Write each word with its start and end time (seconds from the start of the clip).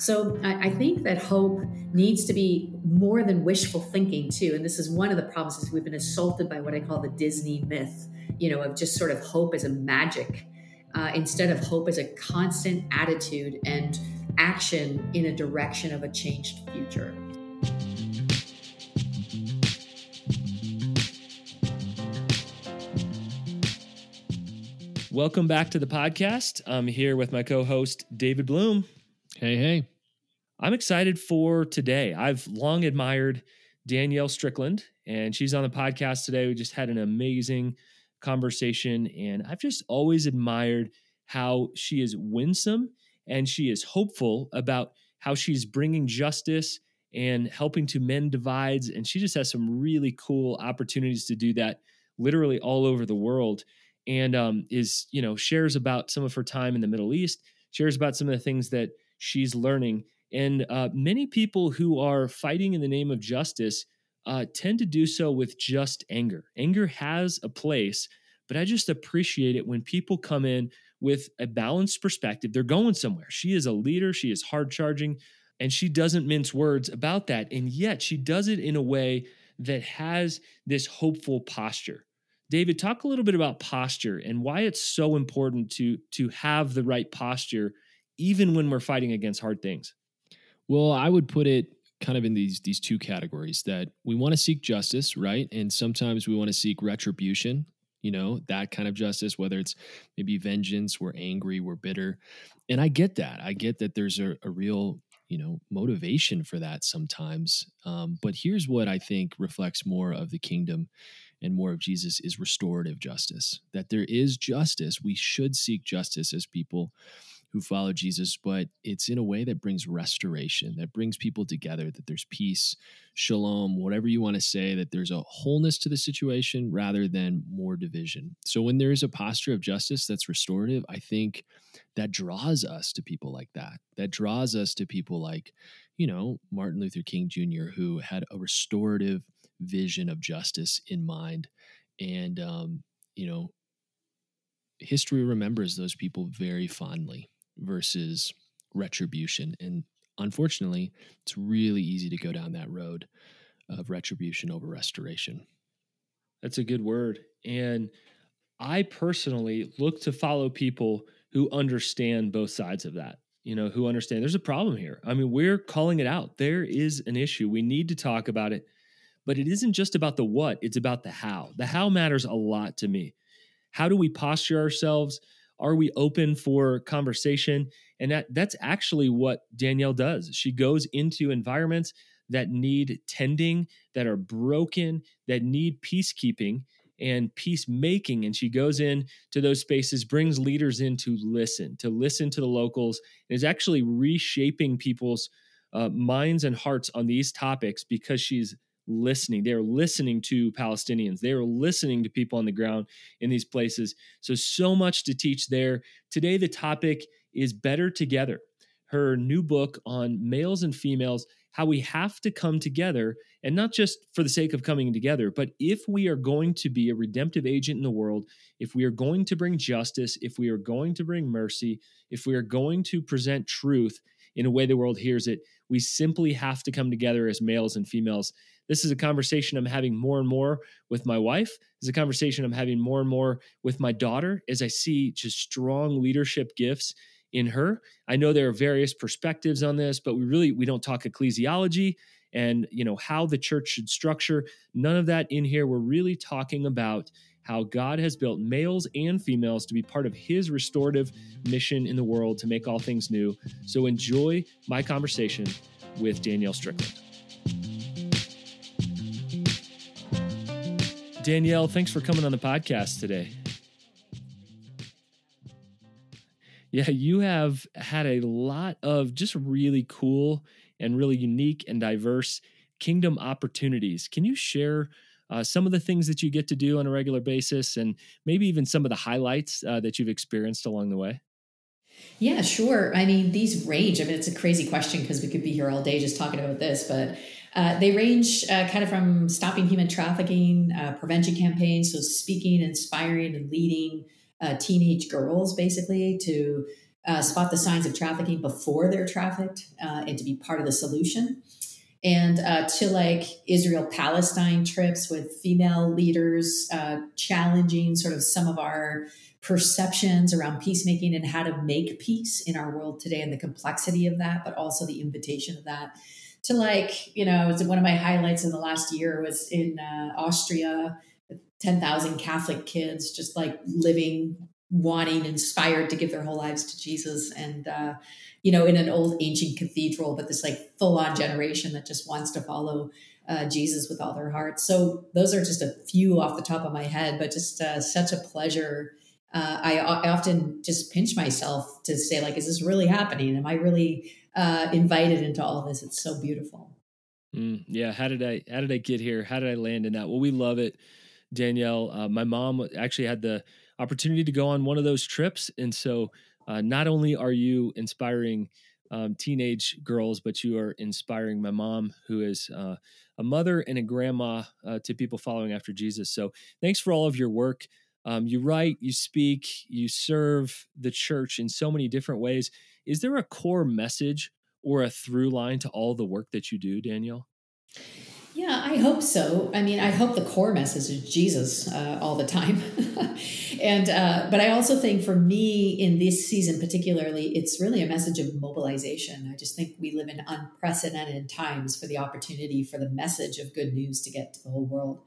So 0.00 0.40
I, 0.42 0.68
I, 0.68 0.70
think 0.70 1.02
that 1.02 1.18
hope 1.18 1.60
needs 1.92 2.24
to 2.24 2.32
be 2.32 2.72
more 2.86 3.22
than 3.22 3.44
wishful 3.44 3.82
thinking 3.82 4.30
too. 4.30 4.52
And 4.54 4.64
this 4.64 4.78
is 4.78 4.88
one 4.88 5.10
of 5.10 5.18
the 5.18 5.24
problems 5.24 5.58
is 5.58 5.70
we've 5.70 5.84
been 5.84 5.92
assaulted 5.92 6.48
by 6.48 6.58
what 6.62 6.72
I 6.72 6.80
call 6.80 7.02
the 7.02 7.10
Disney 7.10 7.62
myth, 7.66 8.08
you 8.38 8.48
know, 8.48 8.62
of 8.62 8.74
just 8.74 8.96
sort 8.96 9.10
of 9.10 9.20
hope 9.20 9.54
as 9.54 9.64
a 9.64 9.68
magic 9.68 10.46
uh, 10.94 11.10
instead 11.14 11.50
of 11.50 11.60
hope 11.60 11.86
as 11.86 11.98
a 11.98 12.04
constant 12.14 12.86
attitude 12.90 13.60
and 13.66 14.00
action 14.38 15.10
in 15.12 15.26
a 15.26 15.36
direction 15.36 15.92
of 15.92 16.02
a 16.02 16.08
changed 16.08 16.60
future. 16.70 17.14
Welcome 25.10 25.46
back 25.46 25.68
to 25.72 25.78
the 25.78 25.86
podcast. 25.86 26.62
I'm 26.66 26.86
here 26.86 27.16
with 27.16 27.32
my 27.32 27.42
co 27.42 27.64
host, 27.64 28.06
David 28.16 28.46
Bloom. 28.46 28.86
Hey, 29.40 29.56
hey. 29.56 29.88
I'm 30.58 30.74
excited 30.74 31.18
for 31.18 31.64
today. 31.64 32.12
I've 32.12 32.46
long 32.46 32.84
admired 32.84 33.42
Danielle 33.86 34.28
Strickland, 34.28 34.84
and 35.06 35.34
she's 35.34 35.54
on 35.54 35.62
the 35.62 35.70
podcast 35.70 36.26
today. 36.26 36.46
We 36.46 36.52
just 36.52 36.74
had 36.74 36.90
an 36.90 36.98
amazing 36.98 37.76
conversation, 38.20 39.06
and 39.06 39.42
I've 39.48 39.58
just 39.58 39.82
always 39.88 40.26
admired 40.26 40.90
how 41.24 41.70
she 41.74 42.02
is 42.02 42.14
winsome 42.18 42.90
and 43.28 43.48
she 43.48 43.70
is 43.70 43.82
hopeful 43.82 44.50
about 44.52 44.92
how 45.20 45.34
she's 45.34 45.64
bringing 45.64 46.06
justice 46.06 46.78
and 47.14 47.48
helping 47.48 47.86
to 47.86 47.98
mend 47.98 48.32
divides. 48.32 48.90
And 48.90 49.06
she 49.06 49.20
just 49.20 49.36
has 49.36 49.50
some 49.50 49.80
really 49.80 50.14
cool 50.18 50.56
opportunities 50.56 51.24
to 51.28 51.34
do 51.34 51.54
that 51.54 51.80
literally 52.18 52.58
all 52.58 52.84
over 52.84 53.06
the 53.06 53.14
world 53.14 53.64
and 54.06 54.36
um, 54.36 54.66
is 54.70 55.06
you 55.12 55.22
know 55.22 55.34
shares 55.34 55.76
about 55.76 56.10
some 56.10 56.24
of 56.24 56.34
her 56.34 56.44
time 56.44 56.74
in 56.74 56.82
the 56.82 56.86
Middle 56.86 57.14
East, 57.14 57.40
shares 57.70 57.96
about 57.96 58.16
some 58.16 58.28
of 58.28 58.32
the 58.32 58.44
things 58.44 58.68
that 58.68 58.90
she's 59.20 59.54
learning. 59.54 60.04
And 60.32 60.66
uh, 60.68 60.88
many 60.92 61.26
people 61.26 61.70
who 61.70 62.00
are 62.00 62.26
fighting 62.26 62.72
in 62.72 62.80
the 62.80 62.88
name 62.88 63.10
of 63.10 63.20
justice 63.20 63.84
uh, 64.26 64.46
tend 64.54 64.78
to 64.78 64.86
do 64.86 65.06
so 65.06 65.30
with 65.30 65.58
just 65.58 66.04
anger. 66.10 66.44
Anger 66.56 66.86
has 66.86 67.38
a 67.42 67.48
place, 67.48 68.08
but 68.48 68.56
I 68.56 68.64
just 68.64 68.88
appreciate 68.88 69.56
it 69.56 69.66
when 69.66 69.82
people 69.82 70.18
come 70.18 70.44
in 70.44 70.70
with 71.00 71.28
a 71.38 71.46
balanced 71.46 72.02
perspective. 72.02 72.52
They're 72.52 72.62
going 72.62 72.94
somewhere. 72.94 73.26
She 73.28 73.52
is 73.52 73.66
a 73.66 73.72
leader, 73.72 74.12
she 74.12 74.30
is 74.30 74.42
hard 74.42 74.70
charging, 74.70 75.18
and 75.58 75.72
she 75.72 75.88
doesn't 75.88 76.26
mince 76.26 76.54
words 76.54 76.88
about 76.88 77.26
that. 77.26 77.52
And 77.52 77.68
yet 77.68 78.02
she 78.02 78.16
does 78.16 78.48
it 78.48 78.58
in 78.58 78.76
a 78.76 78.82
way 78.82 79.26
that 79.60 79.82
has 79.82 80.40
this 80.66 80.86
hopeful 80.86 81.40
posture. 81.40 82.06
David, 82.50 82.78
talk 82.78 83.04
a 83.04 83.08
little 83.08 83.24
bit 83.24 83.34
about 83.34 83.60
posture 83.60 84.18
and 84.18 84.42
why 84.42 84.62
it's 84.62 84.82
so 84.82 85.16
important 85.16 85.70
to 85.72 85.98
to 86.12 86.28
have 86.30 86.74
the 86.74 86.82
right 86.82 87.10
posture 87.10 87.74
even 88.20 88.54
when 88.54 88.70
we're 88.70 88.80
fighting 88.80 89.12
against 89.12 89.40
hard 89.40 89.62
things. 89.62 89.94
Well, 90.68 90.92
I 90.92 91.08
would 91.08 91.26
put 91.26 91.46
it 91.46 91.66
kind 92.00 92.16
of 92.16 92.24
in 92.24 92.34
these 92.34 92.60
these 92.60 92.80
two 92.80 92.98
categories 92.98 93.62
that 93.66 93.88
we 94.04 94.14
want 94.14 94.32
to 94.32 94.36
seek 94.36 94.62
justice, 94.62 95.16
right? 95.16 95.48
And 95.52 95.72
sometimes 95.72 96.28
we 96.28 96.36
want 96.36 96.48
to 96.48 96.54
seek 96.54 96.82
retribution, 96.82 97.66
you 98.02 98.10
know, 98.10 98.40
that 98.48 98.70
kind 98.70 98.88
of 98.88 98.94
justice, 98.94 99.38
whether 99.38 99.58
it's 99.58 99.74
maybe 100.16 100.38
vengeance, 100.38 101.00
we're 101.00 101.12
angry, 101.16 101.60
we're 101.60 101.74
bitter. 101.74 102.18
And 102.68 102.80
I 102.80 102.88
get 102.88 103.16
that. 103.16 103.40
I 103.42 103.52
get 103.52 103.78
that 103.78 103.94
there's 103.94 104.20
a, 104.20 104.36
a 104.44 104.50
real 104.50 105.00
you 105.28 105.38
know 105.38 105.60
motivation 105.70 106.42
for 106.42 106.58
that 106.58 106.82
sometimes 106.82 107.64
um, 107.86 108.18
but 108.20 108.34
here's 108.34 108.66
what 108.66 108.88
i 108.88 108.98
think 108.98 109.32
reflects 109.38 109.86
more 109.86 110.10
of 110.10 110.30
the 110.30 110.40
kingdom 110.40 110.88
and 111.42 111.54
more 111.54 111.72
of 111.72 111.78
Jesus 111.78 112.20
is 112.20 112.38
restorative 112.38 112.98
justice. 112.98 113.60
That 113.72 113.88
there 113.88 114.04
is 114.08 114.36
justice. 114.36 115.00
We 115.02 115.14
should 115.14 115.56
seek 115.56 115.84
justice 115.84 116.32
as 116.32 116.46
people 116.46 116.92
who 117.52 117.60
follow 117.60 117.92
Jesus, 117.92 118.36
but 118.36 118.68
it's 118.84 119.08
in 119.08 119.18
a 119.18 119.22
way 119.24 119.42
that 119.44 119.60
brings 119.60 119.88
restoration, 119.88 120.76
that 120.78 120.92
brings 120.92 121.16
people 121.16 121.44
together, 121.44 121.90
that 121.90 122.06
there's 122.06 122.26
peace, 122.30 122.76
shalom, 123.14 123.76
whatever 123.76 124.06
you 124.06 124.20
want 124.20 124.36
to 124.36 124.40
say, 124.40 124.74
that 124.76 124.92
there's 124.92 125.10
a 125.10 125.22
wholeness 125.22 125.76
to 125.78 125.88
the 125.88 125.96
situation 125.96 126.70
rather 126.70 127.08
than 127.08 127.42
more 127.50 127.76
division. 127.76 128.36
So 128.44 128.62
when 128.62 128.78
there 128.78 128.92
is 128.92 129.02
a 129.02 129.08
posture 129.08 129.52
of 129.52 129.60
justice 129.60 130.06
that's 130.06 130.28
restorative, 130.28 130.84
I 130.88 130.98
think 130.98 131.44
that 131.96 132.12
draws 132.12 132.64
us 132.64 132.92
to 132.92 133.02
people 133.02 133.32
like 133.32 133.50
that. 133.54 133.80
That 133.96 134.12
draws 134.12 134.54
us 134.54 134.72
to 134.74 134.86
people 134.86 135.20
like, 135.20 135.52
you 135.96 136.06
know, 136.06 136.38
Martin 136.52 136.80
Luther 136.80 137.02
King 137.04 137.28
Jr., 137.28 137.72
who 137.74 137.98
had 137.98 138.24
a 138.30 138.38
restorative 138.38 139.24
vision 139.60 140.08
of 140.08 140.20
justice 140.20 140.80
in 140.86 141.04
mind. 141.04 141.48
And, 142.00 142.38
um, 142.38 142.82
you 143.16 143.26
know, 143.26 143.50
history 144.78 145.24
remembers 145.24 145.76
those 145.76 145.94
people 145.96 146.28
very 146.30 146.66
fondly 146.66 147.28
versus 147.60 148.32
retribution. 148.74 149.54
And 149.60 149.84
unfortunately, 150.18 150.92
it's 151.22 151.36
really 151.36 151.82
easy 151.82 152.08
to 152.10 152.16
go 152.16 152.32
down 152.32 152.52
that 152.52 152.70
road 152.70 153.06
of 153.68 153.90
retribution 153.90 154.50
over 154.50 154.66
restoration. 154.66 155.46
That's 156.42 156.58
a 156.58 156.64
good 156.64 156.82
word. 156.82 157.20
And 157.44 157.90
I 158.58 158.82
personally 158.82 159.72
look 159.78 160.00
to 160.02 160.12
follow 160.12 160.48
people 160.50 161.02
who 161.32 161.50
understand 161.50 162.32
both 162.32 162.50
sides 162.50 162.84
of 162.84 162.94
that. 162.94 163.18
You 163.42 163.54
know, 163.54 163.70
who 163.70 163.86
understand 163.86 164.20
there's 164.20 164.34
a 164.34 164.38
problem 164.38 164.76
here. 164.76 165.00
I 165.02 165.14
mean, 165.14 165.30
we're 165.30 165.56
calling 165.56 165.98
it 165.98 166.06
out. 166.06 166.36
There 166.36 166.62
is 166.62 167.02
an 167.06 167.16
issue. 167.16 167.48
We 167.48 167.62
need 167.62 167.88
to 167.88 167.94
talk 167.94 168.28
about 168.28 168.52
it. 168.52 168.66
But 169.24 169.38
it 169.38 169.48
isn't 169.48 169.72
just 169.72 169.94
about 169.94 170.16
the 170.16 170.24
what, 170.24 170.58
it's 170.60 170.76
about 170.76 171.02
the 171.02 171.10
how. 171.10 171.52
The 171.56 171.64
how 171.64 171.88
matters 171.88 172.26
a 172.26 172.32
lot 172.32 172.76
to 172.78 172.88
me. 172.88 173.14
How 173.70 173.88
do 173.88 173.96
we 173.96 174.10
posture 174.10 174.60
ourselves? 174.60 175.20
Are 175.60 175.74
we 175.74 175.90
open 175.96 176.34
for 176.34 176.80
conversation? 176.80 177.68
And 178.00 178.10
that 178.10 178.26
that's 178.32 178.56
actually 178.60 179.08
what 179.08 179.40
Danielle 179.56 179.92
does. 179.92 180.30
She 180.32 180.52
goes 180.52 180.86
into 180.92 181.30
environments 181.30 181.92
that 182.30 182.48
need 182.48 183.00
tending, 183.06 183.66
that 183.94 184.06
are 184.06 184.16
broken, 184.16 185.02
that 185.28 185.42
need 185.42 185.80
peacekeeping 185.82 186.62
and 187.00 187.34
peacemaking. 187.34 188.24
And 188.24 188.34
she 188.34 188.48
goes 188.48 188.80
in 188.80 189.06
to 189.32 189.40
those 189.40 189.60
spaces, 189.60 190.04
brings 190.04 190.38
leaders 190.38 190.80
in 190.80 190.96
to 190.98 191.18
listen, 191.22 191.76
to 191.78 191.90
listen 191.90 192.30
to 192.30 192.40
the 192.40 192.46
locals, 192.46 193.00
and 193.28 193.34
is 193.34 193.44
actually 193.44 193.82
reshaping 193.82 194.78
people's 194.78 195.28
uh, 195.72 195.88
minds 195.88 196.44
and 196.44 196.56
hearts 196.56 196.90
on 196.94 197.06
these 197.06 197.32
topics 197.32 197.84
because 197.84 198.20
she's 198.20 198.54
listening. 198.90 199.42
They're 199.42 199.62
listening 199.62 200.20
to 200.26 200.52
Palestinians. 200.52 201.20
They 201.20 201.32
are 201.32 201.44
listening 201.44 202.02
to 202.02 202.10
people 202.10 202.38
on 202.38 202.44
the 202.44 202.52
ground 202.52 202.86
in 203.20 203.30
these 203.30 203.44
places. 203.44 203.94
So, 204.20 204.34
so 204.34 204.74
much 204.74 205.04
to 205.04 205.14
teach 205.14 205.48
there. 205.48 205.82
Today, 206.10 206.36
the 206.36 206.48
topic 206.48 207.04
is 207.34 207.52
Better 207.52 207.90
Together, 207.90 208.40
her 208.86 209.16
new 209.16 209.42
book 209.42 209.78
on 209.86 210.18
males 210.20 210.62
and 210.62 210.74
females, 210.74 211.26
how 211.52 211.64
we 211.64 211.80
have 211.80 212.20
to 212.20 212.30
come 212.30 212.60
together, 212.60 213.16
and 213.42 213.54
not 213.54 213.72
just 213.72 213.98
for 214.12 214.22
the 214.22 214.28
sake 214.28 214.52
of 214.52 214.62
coming 214.62 214.92
together, 214.92 215.30
but 215.30 215.50
if 215.58 215.80
we 215.88 216.06
are 216.08 216.16
going 216.16 216.54
to 216.54 216.68
be 216.68 216.90
a 216.90 216.94
redemptive 216.94 217.46
agent 217.46 217.78
in 217.78 217.82
the 217.82 217.90
world, 217.90 218.26
if 218.58 218.74
we 218.74 218.84
are 218.84 218.90
going 218.90 219.24
to 219.24 219.36
bring 219.36 219.58
justice, 219.58 220.16
if 220.20 220.38
we 220.38 220.48
are 220.48 220.58
going 220.58 220.94
to 220.94 221.04
bring 221.04 221.26
mercy, 221.26 221.80
if 222.10 222.26
we 222.26 222.34
are 222.34 222.42
going 222.42 222.82
to 222.84 223.02
present 223.02 223.46
truth 223.46 223.98
in 224.36 224.46
a 224.46 224.50
way 224.50 224.66
the 224.66 224.76
world 224.76 224.98
hears 224.98 225.26
it, 225.26 225.40
we 225.68 225.78
simply 225.78 226.32
have 226.32 226.62
to 226.62 226.72
come 226.72 226.90
together 226.90 227.26
as 227.26 227.42
males 227.42 227.76
and 227.76 227.88
females 227.88 228.32
this 228.70 228.84
is 228.84 228.92
a 228.92 228.96
conversation 228.96 229.58
I'm 229.58 229.66
having 229.66 229.96
more 229.96 230.20
and 230.20 230.28
more 230.28 230.60
with 230.90 231.04
my 231.04 231.18
wife. 231.18 231.50
This 231.80 231.82
is 231.82 231.88
a 231.88 231.92
conversation 231.92 232.44
I'm 232.44 232.52
having 232.52 232.78
more 232.78 233.00
and 233.00 233.08
more 233.08 233.40
with 233.64 233.80
my 233.80 233.90
daughter 233.90 234.44
as 234.48 234.62
I 234.62 234.68
see 234.68 235.10
just 235.10 235.40
strong 235.40 236.00
leadership 236.00 236.54
gifts 236.54 236.94
in 237.32 237.48
her. 237.48 237.82
I 238.06 238.14
know 238.14 238.32
there 238.32 238.48
are 238.48 238.52
various 238.52 238.94
perspectives 238.94 239.64
on 239.64 239.74
this, 239.74 239.98
but 239.98 240.14
we 240.14 240.24
really 240.24 240.52
we 240.52 240.66
don't 240.66 240.84
talk 240.84 241.02
ecclesiology 241.02 241.96
and 242.32 242.68
you 242.70 242.84
know 242.84 242.94
how 242.94 243.26
the 243.26 243.36
church 243.36 243.66
should 243.66 243.88
structure. 243.88 244.46
None 244.72 244.96
of 244.96 245.06
that 245.06 245.26
in 245.30 245.44
here. 245.44 245.66
We're 245.66 245.78
really 245.78 246.14
talking 246.14 246.66
about 246.66 247.10
how 247.42 247.64
God 247.64 247.98
has 247.98 248.14
built 248.14 248.38
males 248.38 248.86
and 248.94 249.20
females 249.20 249.66
to 249.66 249.74
be 249.74 249.82
part 249.82 250.06
of 250.06 250.14
his 250.14 250.48
restorative 250.48 251.10
mission 251.48 251.88
in 251.88 251.96
the 251.96 252.04
world 252.04 252.38
to 252.38 252.46
make 252.46 252.68
all 252.68 252.78
things 252.78 253.10
new. 253.10 253.34
So 253.66 253.86
enjoy 253.86 254.44
my 254.68 254.80
conversation 254.80 255.46
with 255.98 256.22
Danielle 256.22 256.52
Strickland. 256.52 257.09
Danielle, 261.22 261.68
thanks 261.68 261.92
for 261.92 262.00
coming 262.00 262.24
on 262.24 262.32
the 262.32 262.38
podcast 262.38 262.98
today. 262.98 263.30
Yeah, 266.70 266.88
you 266.88 267.20
have 267.20 267.66
had 267.74 268.06
a 268.06 268.20
lot 268.20 268.78
of 268.82 269.12
just 269.14 269.34
really 269.34 269.84
cool 269.88 270.44
and 270.78 270.96
really 270.96 271.16
unique 271.16 271.64
and 271.68 271.78
diverse 271.78 272.40
kingdom 272.78 273.18
opportunities. 273.18 274.08
Can 274.08 274.24
you 274.24 274.34
share 274.34 274.88
uh, 275.28 275.44
some 275.44 275.66
of 275.66 275.72
the 275.72 275.80
things 275.80 276.06
that 276.06 276.22
you 276.22 276.30
get 276.30 276.48
to 276.48 276.56
do 276.56 276.78
on 276.78 276.86
a 276.86 276.90
regular 276.90 277.20
basis 277.20 277.76
and 277.76 277.96
maybe 278.24 278.48
even 278.48 278.64
some 278.64 278.86
of 278.86 278.88
the 278.88 278.96
highlights 278.96 279.62
uh, 279.64 279.80
that 279.80 279.98
you've 279.98 280.08
experienced 280.08 280.64
along 280.64 280.88
the 280.88 280.96
way? 280.96 281.20
Yeah, 282.18 282.40
sure. 282.40 282.96
I 282.96 283.04
mean, 283.04 283.32
these 283.32 283.66
range. 283.66 284.00
I 284.00 284.04
mean, 284.04 284.14
it's 284.14 284.28
a 284.28 284.34
crazy 284.34 284.66
question 284.66 285.02
because 285.02 285.20
we 285.20 285.28
could 285.28 285.42
be 285.42 285.52
here 285.52 285.68
all 285.68 285.82
day 285.82 286.00
just 286.00 286.16
talking 286.16 286.40
about 286.40 286.58
this, 286.58 286.84
but 286.84 287.18
uh, 287.54 287.78
they 287.78 287.92
range 287.92 288.44
uh, 288.44 288.68
kind 288.68 288.84
of 288.84 288.88
from 288.88 289.28
stopping 289.28 289.66
human 289.66 289.88
trafficking, 289.88 290.70
uh, 290.72 290.96
prevention 290.98 291.34
campaigns, 291.34 291.92
so 291.92 292.00
speaking, 292.00 292.60
inspiring, 292.60 293.34
and 293.34 293.50
leading 293.50 294.04
uh, 294.40 294.56
teenage 294.56 295.08
girls 295.08 295.54
basically 295.54 296.18
to 296.22 296.66
uh, 297.06 297.20
spot 297.20 297.50
the 297.50 297.56
signs 297.56 297.86
of 297.86 297.94
trafficking 297.94 298.40
before 298.40 298.90
they're 298.90 299.06
trafficked, 299.06 299.66
and 299.80 300.16
to 300.16 300.24
be 300.24 300.36
part 300.36 300.60
of 300.60 300.66
the 300.66 300.72
solution. 300.72 301.42
And 302.02 302.36
to 302.78 302.88
like 302.90 303.24
Israel 303.46 303.86
Palestine 303.86 304.64
trips 304.64 305.10
with 305.10 305.32
female 305.42 305.92
leaders, 305.92 306.68
challenging 307.16 307.96
sort 307.96 308.14
of 308.14 308.22
some 308.22 308.46
of 308.46 308.58
our 308.58 309.06
perceptions 309.42 310.34
around 310.34 310.60
peacemaking 310.60 311.14
and 311.14 311.26
how 311.26 311.42
to 311.42 311.62
make 311.62 311.98
peace 311.98 312.42
in 312.42 312.56
our 312.56 312.70
world 312.76 313.00
today 313.00 313.22
and 313.22 313.32
the 313.32 313.38
complexity 313.38 314.06
of 314.06 314.18
that, 314.18 314.44
but 314.44 314.54
also 314.54 314.86
the 314.86 315.00
invitation 315.00 315.56
of 315.56 315.64
that. 315.64 315.96
To 316.44 316.54
like, 316.54 317.14
you 317.14 317.24
know, 317.24 317.54
one 317.60 317.78
of 317.78 317.84
my 317.84 317.94
highlights 317.94 318.44
in 318.44 318.50
the 318.50 318.58
last 318.58 318.96
year 318.96 319.22
was 319.22 319.48
in 319.50 319.78
uh, 319.78 320.12
Austria, 320.16 320.98
10,000 321.60 322.18
Catholic 322.18 322.64
kids 322.64 323.10
just 323.10 323.36
like 323.36 323.60
living, 323.66 324.48
wanting, 324.70 325.26
inspired 325.26 325.90
to 325.90 325.96
give 325.96 326.10
their 326.10 326.22
whole 326.22 326.36
lives 326.36 326.64
to 326.64 326.80
Jesus. 326.80 327.30
And, 327.32 327.68
uh, 327.68 327.94
you 328.42 328.52
know, 328.52 328.64
in 328.64 328.76
an 328.76 328.88
old 328.88 329.16
ancient 329.20 329.58
cathedral, 329.58 330.16
but 330.16 330.28
this 330.28 330.42
like 330.42 330.58
full 330.78 330.98
on 330.98 331.14
generation 331.14 331.72
that 331.74 331.84
just 331.84 332.08
wants 332.08 332.30
to 332.32 332.40
follow 332.40 332.90
uh, 333.28 333.44
Jesus 333.46 333.88
with 333.90 334.00
all 334.00 334.14
their 334.14 334.30
heart. 334.30 334.58
So 334.58 335.04
those 335.14 335.34
are 335.34 335.40
just 335.40 335.62
a 335.62 335.74
few 335.88 336.20
off 336.20 336.36
the 336.36 336.42
top 336.42 336.64
of 336.64 336.72
my 336.72 336.84
head, 336.84 337.18
but 337.18 337.30
just 337.30 337.60
uh, 337.60 337.80
such 337.80 338.12
a 338.12 338.16
pleasure 338.16 338.92
uh, 339.32 339.60
I, 339.62 339.78
I, 339.78 340.10
often 340.10 340.60
just 340.64 340.92
pinch 340.92 341.14
myself 341.14 341.84
to 341.84 341.96
say, 341.96 342.20
like, 342.20 342.36
is 342.36 342.46
this 342.46 342.62
really 342.62 342.88
happening? 342.88 343.36
Am 343.36 343.46
I 343.46 343.54
really 343.54 344.12
uh, 344.36 344.68
invited 344.72 345.22
into 345.22 345.44
all 345.44 345.62
this? 345.62 345.82
It's 345.82 346.02
so 346.02 346.20
beautiful. 346.20 346.70
Mm, 347.34 347.64
yeah. 347.68 347.92
How 347.92 348.08
did 348.08 348.22
I 348.22 348.42
how 348.50 348.60
did 348.60 348.72
I 348.72 348.78
get 348.78 349.00
here? 349.00 349.22
How 349.22 349.40
did 349.40 349.50
I 349.50 349.54
land 349.54 349.86
in 349.86 349.92
that? 349.92 350.08
Well, 350.08 350.20
we 350.20 350.30
love 350.30 350.58
it, 350.58 350.76
Danielle. 351.32 351.90
Uh, 351.92 352.08
my 352.08 352.24
mom 352.24 352.66
actually 352.76 353.06
had 353.06 353.22
the 353.22 353.44
opportunity 353.78 354.24
to 354.24 354.32
go 354.32 354.48
on 354.48 354.64
one 354.64 354.78
of 354.78 354.84
those 354.84 355.06
trips, 355.06 355.50
and 355.56 355.74
so 355.74 356.10
uh, 356.48 356.60
not 356.60 356.88
only 356.88 357.14
are 357.14 357.32
you 357.32 357.72
inspiring 357.76 358.48
um, 358.90 359.14
teenage 359.14 359.78
girls, 359.84 360.20
but 360.20 360.42
you 360.42 360.58
are 360.58 360.72
inspiring 360.72 361.40
my 361.40 361.52
mom, 361.52 361.94
who 362.08 362.22
is 362.22 362.50
uh, 362.50 362.76
a 363.18 363.22
mother 363.22 363.60
and 363.60 363.78
a 363.78 363.82
grandma 363.82 364.42
uh, 364.66 364.80
to 364.80 364.94
people 364.94 365.18
following 365.18 365.52
after 365.52 365.72
Jesus. 365.72 366.10
So, 366.10 366.32
thanks 366.60 366.80
for 366.80 366.92
all 366.92 367.06
of 367.06 367.16
your 367.16 367.28
work. 367.28 367.66
Um, 368.04 368.26
you 368.26 368.40
write, 368.40 368.78
you 368.80 368.92
speak, 368.92 369.46
you 369.68 369.88
serve 369.88 370.66
the 370.78 370.90
church 370.90 371.38
in 371.38 371.48
so 371.48 371.70
many 371.70 371.86
different 371.86 372.20
ways. 372.20 372.50
Is 372.86 373.00
there 373.00 373.16
a 373.16 373.22
core 373.22 373.64
message 373.64 374.30
or 374.62 374.82
a 374.82 374.90
through 374.90 375.30
line 375.30 375.58
to 375.60 375.68
all 375.70 375.94
the 375.94 376.04
work 376.04 376.28
that 376.32 376.50
you 376.50 376.58
do, 376.58 376.80
Danielle? 376.80 377.26
Yeah, 378.32 378.62
I 378.64 378.76
hope 378.76 379.02
so. 379.02 379.50
I 379.52 379.62
mean, 379.62 379.80
I 379.80 379.90
hope 379.90 380.14
the 380.14 380.24
core 380.24 380.54
message 380.54 380.88
is 380.88 381.12
Jesus 381.12 381.70
uh, 381.70 381.98
all 382.00 382.14
the 382.14 382.26
time. 382.26 382.62
and 383.60 383.90
uh, 383.90 384.28
but 384.30 384.40
I 384.40 384.50
also 384.50 384.78
think 384.78 385.02
for 385.02 385.16
me 385.16 385.70
in 385.70 385.98
this 385.98 386.28
season 386.28 386.60
particularly, 386.60 387.36
it's 387.36 387.60
really 387.60 387.82
a 387.82 387.86
message 387.86 388.18
of 388.18 388.40
mobilization. 388.40 389.28
I 389.32 389.36
just 389.36 389.56
think 389.56 389.74
we 389.80 389.92
live 389.96 390.08
in 390.08 390.22
unprecedented 390.26 391.28
times 391.28 391.76
for 391.76 391.86
the 391.86 391.98
opportunity 391.98 392.62
for 392.62 392.78
the 392.78 392.88
message 392.88 393.38
of 393.38 393.52
good 393.52 393.74
news 393.74 394.00
to 394.02 394.10
get 394.10 394.32
to 394.34 394.42
the 394.44 394.50
whole 394.50 394.66
world. 394.66 395.02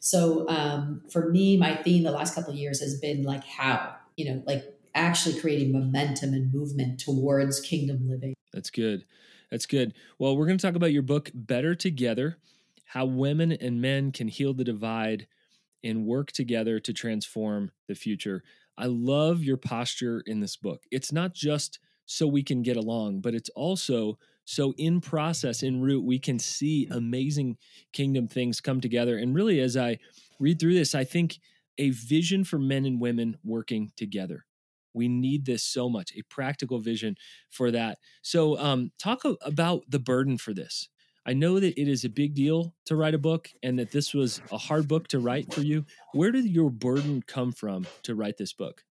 So 0.00 0.48
um, 0.48 1.02
for 1.10 1.30
me, 1.30 1.56
my 1.56 1.76
theme 1.76 2.02
the 2.02 2.10
last 2.10 2.34
couple 2.34 2.54
years 2.54 2.80
has 2.80 2.98
been 2.98 3.22
like 3.22 3.44
how, 3.44 3.94
you 4.16 4.30
know, 4.30 4.42
like 4.46 4.73
actually 4.94 5.38
creating 5.40 5.72
momentum 5.72 6.32
and 6.32 6.52
movement 6.52 7.00
towards 7.00 7.60
kingdom 7.60 8.08
living. 8.08 8.34
That's 8.52 8.70
good. 8.70 9.04
That's 9.50 9.66
good. 9.66 9.94
Well, 10.18 10.36
we're 10.36 10.46
going 10.46 10.58
to 10.58 10.66
talk 10.66 10.76
about 10.76 10.92
your 10.92 11.02
book, 11.02 11.30
Better 11.34 11.74
Together 11.74 12.38
How 12.86 13.04
Women 13.06 13.52
and 13.52 13.80
Men 13.80 14.12
Can 14.12 14.28
Heal 14.28 14.54
the 14.54 14.64
Divide 14.64 15.26
and 15.82 16.06
Work 16.06 16.32
Together 16.32 16.80
to 16.80 16.92
Transform 16.92 17.70
the 17.88 17.94
Future. 17.94 18.42
I 18.76 18.86
love 18.86 19.42
your 19.42 19.56
posture 19.56 20.22
in 20.26 20.40
this 20.40 20.56
book. 20.56 20.82
It's 20.90 21.12
not 21.12 21.34
just 21.34 21.78
so 22.06 22.26
we 22.26 22.42
can 22.42 22.62
get 22.62 22.76
along, 22.76 23.20
but 23.20 23.34
it's 23.34 23.50
also 23.50 24.18
so, 24.46 24.74
in 24.76 25.00
process, 25.00 25.62
in 25.62 25.80
root, 25.80 26.04
we 26.04 26.18
can 26.18 26.38
see 26.38 26.86
amazing 26.90 27.56
kingdom 27.92 28.28
things 28.28 28.60
come 28.60 28.80
together. 28.80 29.16
And 29.16 29.34
really, 29.34 29.58
as 29.60 29.76
I 29.76 29.98
read 30.38 30.60
through 30.60 30.74
this, 30.74 30.94
I 30.94 31.04
think 31.04 31.38
a 31.78 31.90
vision 31.90 32.44
for 32.44 32.58
men 32.58 32.84
and 32.84 33.00
women 33.00 33.38
working 33.42 33.90
together. 33.96 34.44
We 34.94 35.08
need 35.08 35.44
this 35.44 35.62
so 35.62 35.88
much, 35.88 36.12
a 36.16 36.22
practical 36.22 36.78
vision 36.78 37.16
for 37.50 37.70
that. 37.70 37.98
So, 38.22 38.58
um, 38.58 38.92
talk 38.98 39.22
about 39.42 39.82
the 39.88 39.98
burden 39.98 40.38
for 40.38 40.54
this. 40.54 40.88
I 41.26 41.32
know 41.32 41.58
that 41.58 41.80
it 41.80 41.88
is 41.88 42.04
a 42.04 42.10
big 42.10 42.34
deal 42.34 42.74
to 42.86 42.96
write 42.96 43.14
a 43.14 43.18
book 43.18 43.48
and 43.62 43.78
that 43.78 43.92
this 43.92 44.12
was 44.12 44.42
a 44.52 44.58
hard 44.58 44.88
book 44.88 45.08
to 45.08 45.18
write 45.18 45.52
for 45.52 45.62
you. 45.62 45.86
Where 46.12 46.30
did 46.30 46.44
your 46.44 46.70
burden 46.70 47.22
come 47.26 47.52
from 47.52 47.86
to 48.02 48.14
write 48.14 48.36
this 48.36 48.52
book? 48.52 48.84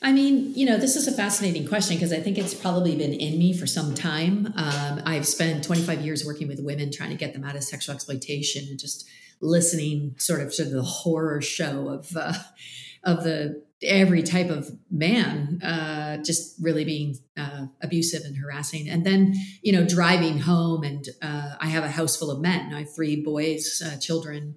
I 0.00 0.12
mean, 0.12 0.54
you 0.54 0.64
know, 0.66 0.78
this 0.78 0.96
is 0.96 1.06
a 1.06 1.12
fascinating 1.12 1.66
question 1.66 1.96
because 1.96 2.12
I 2.12 2.20
think 2.20 2.38
it's 2.38 2.54
probably 2.54 2.96
been 2.96 3.12
in 3.12 3.38
me 3.38 3.56
for 3.56 3.66
some 3.66 3.94
time. 3.94 4.52
Um, 4.56 5.02
I've 5.04 5.26
spent 5.26 5.64
25 5.64 6.00
years 6.00 6.24
working 6.24 6.48
with 6.48 6.60
women 6.60 6.90
trying 6.90 7.10
to 7.10 7.16
get 7.16 7.32
them 7.32 7.44
out 7.44 7.56
of 7.56 7.64
sexual 7.64 7.94
exploitation 7.94 8.66
and 8.68 8.78
just 8.78 9.08
listening 9.40 10.14
sort 10.18 10.40
of 10.40 10.54
to 10.54 10.64
the 10.64 10.82
horror 10.82 11.40
show 11.40 11.88
of 11.88 12.16
uh, 12.16 12.34
of 13.04 13.24
the 13.24 13.64
every 13.82 14.22
type 14.22 14.50
of 14.50 14.70
man 14.90 15.60
uh, 15.62 16.18
just 16.18 16.54
really 16.60 16.84
being 16.84 17.16
uh, 17.36 17.66
abusive 17.82 18.22
and 18.24 18.36
harassing. 18.36 18.88
And 18.88 19.04
then 19.04 19.34
you 19.62 19.72
know 19.72 19.86
driving 19.86 20.38
home 20.38 20.82
and 20.84 21.08
uh, 21.20 21.54
i 21.60 21.66
have 21.66 21.84
a 21.84 21.90
house 21.90 22.16
full 22.16 22.30
of 22.30 22.40
men. 22.40 22.72
I 22.72 22.80
have 22.80 22.94
three 22.94 23.16
boys 23.16 23.82
uh, 23.84 23.98
children 23.98 24.56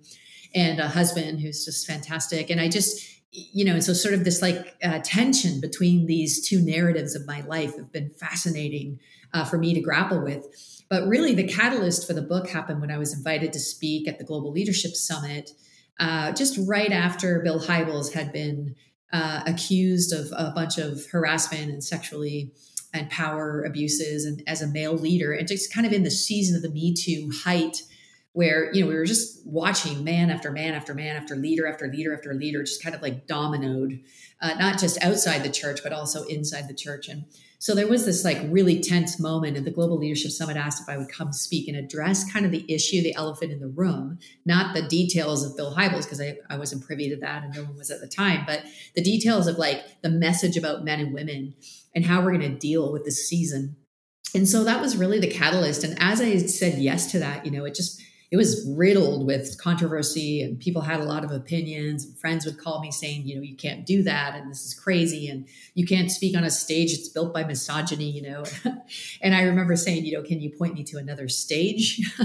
and 0.54 0.80
a 0.80 0.88
husband 0.88 1.42
who's 1.42 1.66
just 1.66 1.88
fantastic. 1.88 2.50
And 2.50 2.62
i 2.62 2.70
just 2.70 3.12
you 3.38 3.66
know, 3.66 3.74
and 3.74 3.84
so 3.84 3.92
sort 3.92 4.14
of 4.14 4.24
this 4.24 4.42
like 4.42 4.78
uh, 4.82 5.00
tension 5.04 5.60
between 5.60 6.06
these 6.06 6.48
two 6.48 6.62
narratives 6.62 7.16
of 7.16 7.28
my 7.28 7.42
life 7.42 7.76
have 7.76 7.92
been 7.92 8.10
fascinating 8.12 8.98
uh, 9.34 9.44
for 9.44 9.58
me 9.58 9.74
to 9.74 9.82
grapple 9.82 10.24
with. 10.24 10.48
But 10.90 11.06
really, 11.10 11.36
the 11.36 11.46
catalyst 11.46 12.08
for 12.08 12.14
the 12.14 12.22
book 12.22 12.48
happened 12.48 12.80
when 12.80 12.92
I 12.92 12.98
was 12.98 13.14
invited 13.14 13.52
to 13.52 13.60
speak 13.60 14.08
at 14.08 14.20
the 14.20 14.24
Global 14.24 14.54
Leadership 14.54 14.96
Summit, 14.96 15.50
just 16.34 16.58
right 16.66 16.94
after 16.94 17.42
Bill 17.42 17.60
Hybels 17.60 18.14
had 18.14 18.32
been 18.32 18.76
uh, 19.14 19.44
accused 19.46 20.14
of 20.14 20.32
a 20.32 20.52
bunch 20.52 20.78
of 20.78 21.06
harassment 21.12 21.70
and 21.70 21.84
sexually 21.84 22.52
and 22.94 23.10
power 23.10 23.64
abuses, 23.64 24.26
and 24.26 24.42
as 24.48 24.62
a 24.62 24.68
male 24.68 24.96
leader, 24.96 25.34
and 25.34 25.48
just 25.48 25.74
kind 25.74 25.86
of 25.86 25.92
in 25.92 26.04
the 26.04 26.12
season 26.12 26.56
of 26.56 26.62
the 26.62 26.70
Me 26.70 26.94
Too 26.94 27.30
height 27.44 27.82
where 28.36 28.72
you 28.74 28.82
know 28.82 28.88
we 28.88 28.96
were 28.96 29.06
just 29.06 29.46
watching 29.48 30.04
man 30.04 30.30
after 30.30 30.52
man 30.52 30.74
after 30.74 30.94
man 30.94 31.16
after 31.16 31.36
leader 31.36 31.66
after 31.68 31.88
leader 31.88 32.14
after 32.14 32.34
leader 32.34 32.64
just 32.64 32.84
kind 32.84 32.94
of 32.94 33.02
like 33.02 33.28
dominoed 33.28 34.04
uh, 34.42 34.54
not 34.56 34.80
just 34.80 35.04
outside 35.04 35.44
the 35.44 35.50
church 35.50 35.82
but 35.82 35.94
also 35.94 36.24
inside 36.26 36.68
the 36.68 36.74
church. 36.74 37.08
And 37.08 37.26
so 37.60 37.74
there 37.74 37.88
was 37.88 38.06
this 38.06 38.24
like 38.24 38.40
really 38.50 38.80
tense 38.80 39.20
moment 39.20 39.58
and 39.58 39.66
the 39.66 39.72
global 39.72 39.98
leadership 39.98 40.30
summit 40.30 40.58
asked 40.58 40.82
if 40.82 40.90
i 40.90 40.98
would 40.98 41.10
come 41.10 41.34
speak 41.34 41.68
and 41.68 41.76
address 41.76 42.30
kind 42.32 42.46
of 42.46 42.52
the 42.52 42.66
issue 42.72 43.02
the 43.02 43.16
elephant 43.16 43.52
in 43.52 43.60
the 43.60 43.68
room 43.68 44.20
not 44.46 44.76
the 44.76 44.84
details 44.84 45.44
of 45.44 45.58
bill 45.58 45.74
hybels 45.74 46.04
because 46.04 46.22
I, 46.22 46.38
I 46.50 46.58
wasn't 46.58 46.86
privy 46.86 47.10
to 47.10 47.16
that 47.22 47.44
and 47.44 47.56
no 47.56 47.64
one 47.64 47.78
was 47.78 47.90
at 47.90 48.02
the 48.02 48.08
time 48.08 48.44
but 48.46 48.64
the 48.94 49.02
details 49.02 49.48
of 49.48 49.58
like 49.58 49.84
the 50.04 50.10
message 50.10 50.58
about 50.58 50.84
men 50.84 51.00
and 51.00 51.14
women 51.14 51.56
and 51.96 52.06
how 52.06 52.22
we're 52.22 52.38
going 52.38 52.52
to 52.52 52.60
deal 52.60 52.92
with 52.92 53.06
this 53.06 53.28
season. 53.28 53.78
And 54.36 54.48
so 54.48 54.66
that 54.66 54.82
was 54.82 54.98
really 54.98 55.20
the 55.20 55.32
catalyst. 55.32 55.86
And 55.86 55.98
as 56.00 56.20
i 56.20 56.38
said 56.38 56.78
yes 56.78 57.10
to 57.12 57.20
that 57.20 57.46
you 57.46 57.52
know 57.52 57.66
it 57.66 57.74
just 57.74 58.02
it 58.32 58.38
was 58.38 58.68
riddled 58.76 59.26
with 59.26 59.58
controversy 59.62 60.42
and 60.42 60.60
people 60.60 60.82
had 60.82 61.00
a 61.00 61.04
lot 61.04 61.24
of 61.24 61.32
opinions. 61.32 62.08
Friends 62.20 62.46
would 62.46 62.58
call 62.58 62.82
me 62.82 62.92
saying 62.92 63.26
you 63.26 63.36
know 63.36 63.42
you 63.42 63.56
can't 63.56 63.86
do 63.86 64.04
that 64.04 64.36
and 64.36 64.50
this 64.50 64.66
is 64.66 64.74
crazy 64.74 65.28
and 65.28 65.48
you 65.74 65.86
can't 65.86 66.12
speak 66.12 66.36
on 66.36 66.44
a 66.44 66.50
stage. 66.50 66.92
It's 66.94 67.10
built 67.10 67.34
by 67.34 67.44
misogyny 67.44 68.10
you 68.10 68.22
know. 68.22 68.44
And 69.22 69.34
i 69.34 69.42
remember 69.44 69.76
saying 69.76 70.06
you 70.06 70.14
know 70.14 70.24
can 70.24 70.42
you 70.42 70.50
point 70.52 70.76
me 70.76 70.84
to 70.86 70.98
another 70.98 71.28
stage? 71.28 72.02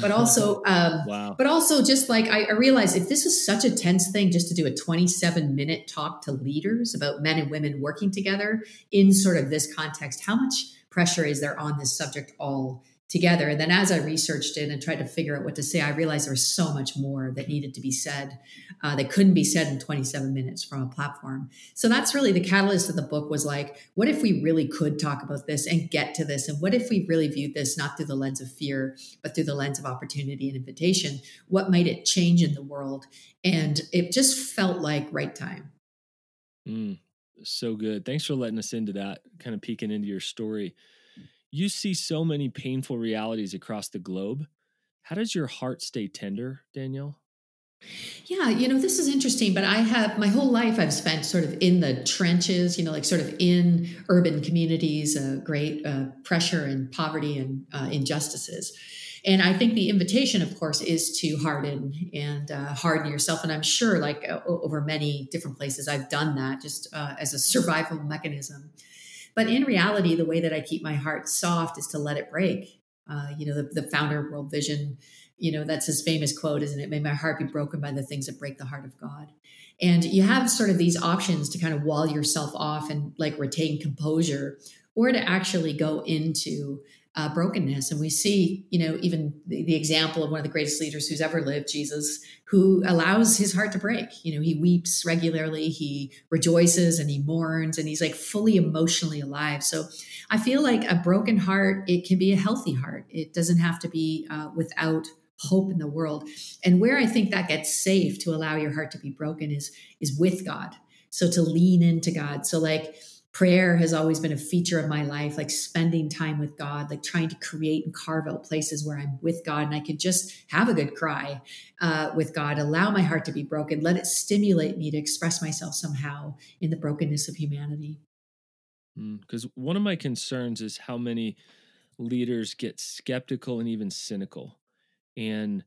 But 0.00 0.10
also 0.10 0.62
um, 0.66 1.02
wow. 1.06 1.34
but 1.36 1.46
also 1.46 1.82
just 1.82 2.08
like 2.08 2.28
I, 2.28 2.44
I 2.44 2.52
realized 2.52 2.96
if 2.96 3.08
this 3.08 3.26
is 3.26 3.44
such 3.44 3.64
a 3.64 3.74
tense 3.74 4.10
thing 4.10 4.30
just 4.30 4.48
to 4.48 4.54
do 4.54 4.66
a 4.66 4.74
27 4.74 5.54
minute 5.54 5.88
talk 5.88 6.22
to 6.22 6.32
leaders 6.32 6.94
about 6.94 7.22
men 7.22 7.38
and 7.38 7.50
women 7.50 7.80
working 7.80 8.10
together 8.10 8.62
in 8.92 9.12
sort 9.12 9.36
of 9.36 9.50
this 9.50 9.72
context 9.74 10.24
how 10.24 10.36
much 10.36 10.54
pressure 10.90 11.24
is 11.24 11.40
there 11.40 11.58
on 11.58 11.78
this 11.78 11.96
subject 11.96 12.32
all 12.38 12.82
together. 13.08 13.48
And 13.48 13.58
then 13.58 13.70
as 13.70 13.90
I 13.90 13.98
researched 13.98 14.58
it 14.58 14.70
and 14.70 14.82
tried 14.82 14.98
to 14.98 15.06
figure 15.06 15.36
out 15.36 15.44
what 15.44 15.54
to 15.56 15.62
say, 15.62 15.80
I 15.80 15.90
realized 15.90 16.26
there 16.26 16.32
was 16.32 16.46
so 16.46 16.74
much 16.74 16.96
more 16.96 17.32
that 17.36 17.48
needed 17.48 17.72
to 17.74 17.80
be 17.80 17.90
said 17.90 18.38
uh, 18.82 18.96
that 18.96 19.10
couldn't 19.10 19.32
be 19.32 19.44
said 19.44 19.68
in 19.68 19.78
27 19.78 20.34
minutes 20.34 20.62
from 20.62 20.82
a 20.82 20.86
platform. 20.88 21.48
So 21.74 21.88
that's 21.88 22.14
really 22.14 22.32
the 22.32 22.44
catalyst 22.44 22.90
of 22.90 22.96
the 22.96 23.02
book 23.02 23.30
was 23.30 23.46
like, 23.46 23.78
what 23.94 24.08
if 24.08 24.20
we 24.20 24.42
really 24.42 24.68
could 24.68 24.98
talk 24.98 25.22
about 25.22 25.46
this 25.46 25.66
and 25.66 25.90
get 25.90 26.14
to 26.16 26.24
this? 26.24 26.48
And 26.48 26.60
what 26.60 26.74
if 26.74 26.90
we 26.90 27.06
really 27.08 27.28
viewed 27.28 27.54
this 27.54 27.78
not 27.78 27.96
through 27.96 28.06
the 28.06 28.14
lens 28.14 28.42
of 28.42 28.52
fear, 28.52 28.96
but 29.22 29.34
through 29.34 29.44
the 29.44 29.54
lens 29.54 29.78
of 29.78 29.86
opportunity 29.86 30.48
and 30.48 30.56
invitation? 30.56 31.20
What 31.48 31.70
might 31.70 31.86
it 31.86 32.04
change 32.04 32.42
in 32.42 32.52
the 32.52 32.62
world? 32.62 33.06
And 33.42 33.80
it 33.90 34.12
just 34.12 34.54
felt 34.54 34.80
like 34.80 35.08
right 35.10 35.34
time. 35.34 35.72
Mm, 36.68 36.98
so 37.42 37.74
good. 37.74 38.04
Thanks 38.04 38.26
for 38.26 38.34
letting 38.34 38.58
us 38.58 38.74
into 38.74 38.92
that, 38.92 39.20
kind 39.38 39.54
of 39.54 39.62
peeking 39.62 39.90
into 39.90 40.08
your 40.08 40.20
story. 40.20 40.74
You 41.50 41.68
see 41.68 41.94
so 41.94 42.24
many 42.24 42.48
painful 42.48 42.98
realities 42.98 43.54
across 43.54 43.88
the 43.88 43.98
globe. 43.98 44.46
How 45.02 45.16
does 45.16 45.34
your 45.34 45.46
heart 45.46 45.80
stay 45.80 46.06
tender, 46.06 46.64
Danielle? 46.74 47.18
Yeah, 48.26 48.50
you 48.50 48.68
know, 48.68 48.78
this 48.78 48.98
is 48.98 49.08
interesting, 49.08 49.54
but 49.54 49.64
I 49.64 49.76
have 49.76 50.18
my 50.18 50.26
whole 50.26 50.50
life 50.50 50.78
I've 50.78 50.92
spent 50.92 51.24
sort 51.24 51.44
of 51.44 51.56
in 51.60 51.80
the 51.80 52.02
trenches, 52.04 52.76
you 52.76 52.84
know, 52.84 52.90
like 52.90 53.04
sort 53.04 53.20
of 53.20 53.34
in 53.38 53.88
urban 54.08 54.42
communities, 54.42 55.16
uh, 55.16 55.40
great 55.44 55.86
uh, 55.86 56.06
pressure 56.24 56.64
and 56.64 56.90
poverty 56.92 57.38
and 57.38 57.64
uh, 57.72 57.88
injustices. 57.90 58.76
And 59.24 59.40
I 59.42 59.52
think 59.52 59.74
the 59.74 59.88
invitation, 59.88 60.42
of 60.42 60.58
course, 60.58 60.80
is 60.80 61.18
to 61.20 61.36
harden 61.38 62.10
and 62.12 62.50
uh, 62.50 62.74
harden 62.74 63.10
yourself. 63.10 63.42
And 63.42 63.52
I'm 63.52 63.62
sure, 63.62 63.98
like 63.98 64.24
over 64.46 64.80
many 64.80 65.28
different 65.32 65.56
places, 65.56 65.88
I've 65.88 66.08
done 66.08 66.34
that 66.36 66.60
just 66.60 66.88
uh, 66.92 67.14
as 67.18 67.32
a 67.32 67.38
survival 67.38 67.98
mechanism. 68.02 68.70
But 69.38 69.46
in 69.46 69.62
reality, 69.62 70.16
the 70.16 70.24
way 70.24 70.40
that 70.40 70.52
I 70.52 70.60
keep 70.60 70.82
my 70.82 70.94
heart 70.94 71.28
soft 71.28 71.78
is 71.78 71.86
to 71.88 71.98
let 71.98 72.16
it 72.16 72.28
break. 72.28 72.82
Uh, 73.08 73.28
you 73.38 73.46
know, 73.46 73.54
the, 73.54 73.80
the 73.80 73.88
founder 73.88 74.18
of 74.18 74.32
World 74.32 74.50
Vision 74.50 74.98
you 75.38 75.52
know, 75.52 75.64
that's 75.64 75.86
his 75.86 76.02
famous 76.02 76.36
quote, 76.36 76.62
isn't 76.62 76.80
it? 76.80 76.90
May 76.90 76.98
my 76.98 77.14
heart 77.14 77.38
be 77.38 77.44
broken 77.44 77.80
by 77.80 77.92
the 77.92 78.02
things 78.02 78.26
that 78.26 78.38
break 78.38 78.58
the 78.58 78.64
heart 78.64 78.84
of 78.84 78.98
God. 78.98 79.28
And 79.80 80.04
you 80.04 80.24
have 80.24 80.50
sort 80.50 80.70
of 80.70 80.78
these 80.78 81.00
options 81.00 81.48
to 81.50 81.58
kind 81.58 81.72
of 81.72 81.84
wall 81.84 82.06
yourself 82.06 82.50
off 82.54 82.90
and 82.90 83.14
like 83.18 83.38
retain 83.38 83.80
composure 83.80 84.58
or 84.96 85.12
to 85.12 85.28
actually 85.28 85.72
go 85.72 86.00
into 86.00 86.80
uh, 87.18 87.28
brokenness. 87.34 87.90
And 87.90 87.98
we 87.98 88.10
see, 88.10 88.64
you 88.70 88.78
know, 88.78 88.96
even 89.02 89.34
the, 89.44 89.64
the, 89.64 89.74
example 89.74 90.22
of 90.22 90.30
one 90.30 90.38
of 90.38 90.44
the 90.44 90.52
greatest 90.52 90.80
leaders 90.80 91.08
who's 91.08 91.20
ever 91.20 91.42
lived, 91.42 91.66
Jesus, 91.68 92.20
who 92.44 92.80
allows 92.86 93.36
his 93.36 93.52
heart 93.52 93.72
to 93.72 93.78
break. 93.78 94.24
You 94.24 94.36
know, 94.36 94.40
he 94.40 94.54
weeps 94.54 95.04
regularly, 95.04 95.68
he 95.68 96.12
rejoices 96.30 97.00
and 97.00 97.10
he 97.10 97.18
mourns, 97.18 97.76
and 97.76 97.88
he's 97.88 98.00
like 98.00 98.14
fully 98.14 98.56
emotionally 98.56 99.20
alive. 99.20 99.64
So 99.64 99.86
I 100.30 100.38
feel 100.38 100.62
like 100.62 100.88
a 100.88 100.94
broken 100.94 101.38
heart, 101.38 101.90
it 101.90 102.06
can 102.06 102.20
be 102.20 102.32
a 102.32 102.36
healthy 102.36 102.74
heart. 102.74 103.06
It 103.10 103.34
doesn't 103.34 103.58
have 103.58 103.80
to 103.80 103.88
be 103.88 104.28
uh, 104.30 104.50
without 104.54 105.08
hope 105.40 105.72
in 105.72 105.78
the 105.78 105.88
world. 105.88 106.28
And 106.64 106.80
where 106.80 106.98
I 106.98 107.06
think 107.06 107.30
that 107.30 107.48
gets 107.48 107.82
safe 107.82 108.20
to 108.20 108.30
allow 108.30 108.54
your 108.54 108.72
heart 108.72 108.92
to 108.92 108.98
be 108.98 109.10
broken 109.10 109.50
is 109.50 109.72
is 110.00 110.16
with 110.16 110.46
God. 110.46 110.76
So 111.10 111.28
to 111.32 111.42
lean 111.42 111.82
into 111.82 112.12
God. 112.12 112.46
So 112.46 112.60
like 112.60 112.94
prayer 113.32 113.76
has 113.76 113.92
always 113.92 114.18
been 114.18 114.32
a 114.32 114.36
feature 114.36 114.80
of 114.80 114.88
my 114.88 115.02
life, 115.02 115.36
like 115.36 115.50
spending 115.50 116.08
time 116.08 116.38
with 116.38 116.56
God, 116.56 116.90
like 116.90 117.02
trying 117.02 117.28
to 117.28 117.36
create 117.36 117.84
and 117.84 117.94
carve 117.94 118.26
out 118.26 118.44
places 118.44 118.86
where 118.86 118.98
I'm 118.98 119.18
with 119.22 119.44
God 119.44 119.64
and 119.64 119.74
I 119.74 119.80
can 119.80 119.98
just 119.98 120.32
have 120.48 120.68
a 120.68 120.74
good 120.74 120.94
cry 120.94 121.40
uh, 121.80 122.10
with 122.16 122.34
God, 122.34 122.58
allow 122.58 122.90
my 122.90 123.02
heart 123.02 123.24
to 123.26 123.32
be 123.32 123.42
broken, 123.42 123.80
let 123.80 123.96
it 123.96 124.06
stimulate 124.06 124.78
me 124.78 124.90
to 124.90 124.96
express 124.96 125.42
myself 125.42 125.74
somehow 125.74 126.34
in 126.60 126.70
the 126.70 126.76
brokenness 126.76 127.28
of 127.28 127.36
humanity. 127.36 128.00
Because 128.96 129.46
mm, 129.46 129.50
one 129.54 129.76
of 129.76 129.82
my 129.82 129.94
concerns 129.94 130.60
is 130.60 130.78
how 130.78 130.98
many 130.98 131.36
leaders 131.98 132.54
get 132.54 132.80
skeptical 132.80 133.60
and 133.60 133.68
even 133.68 133.90
cynical 133.90 134.58
and 135.18 135.64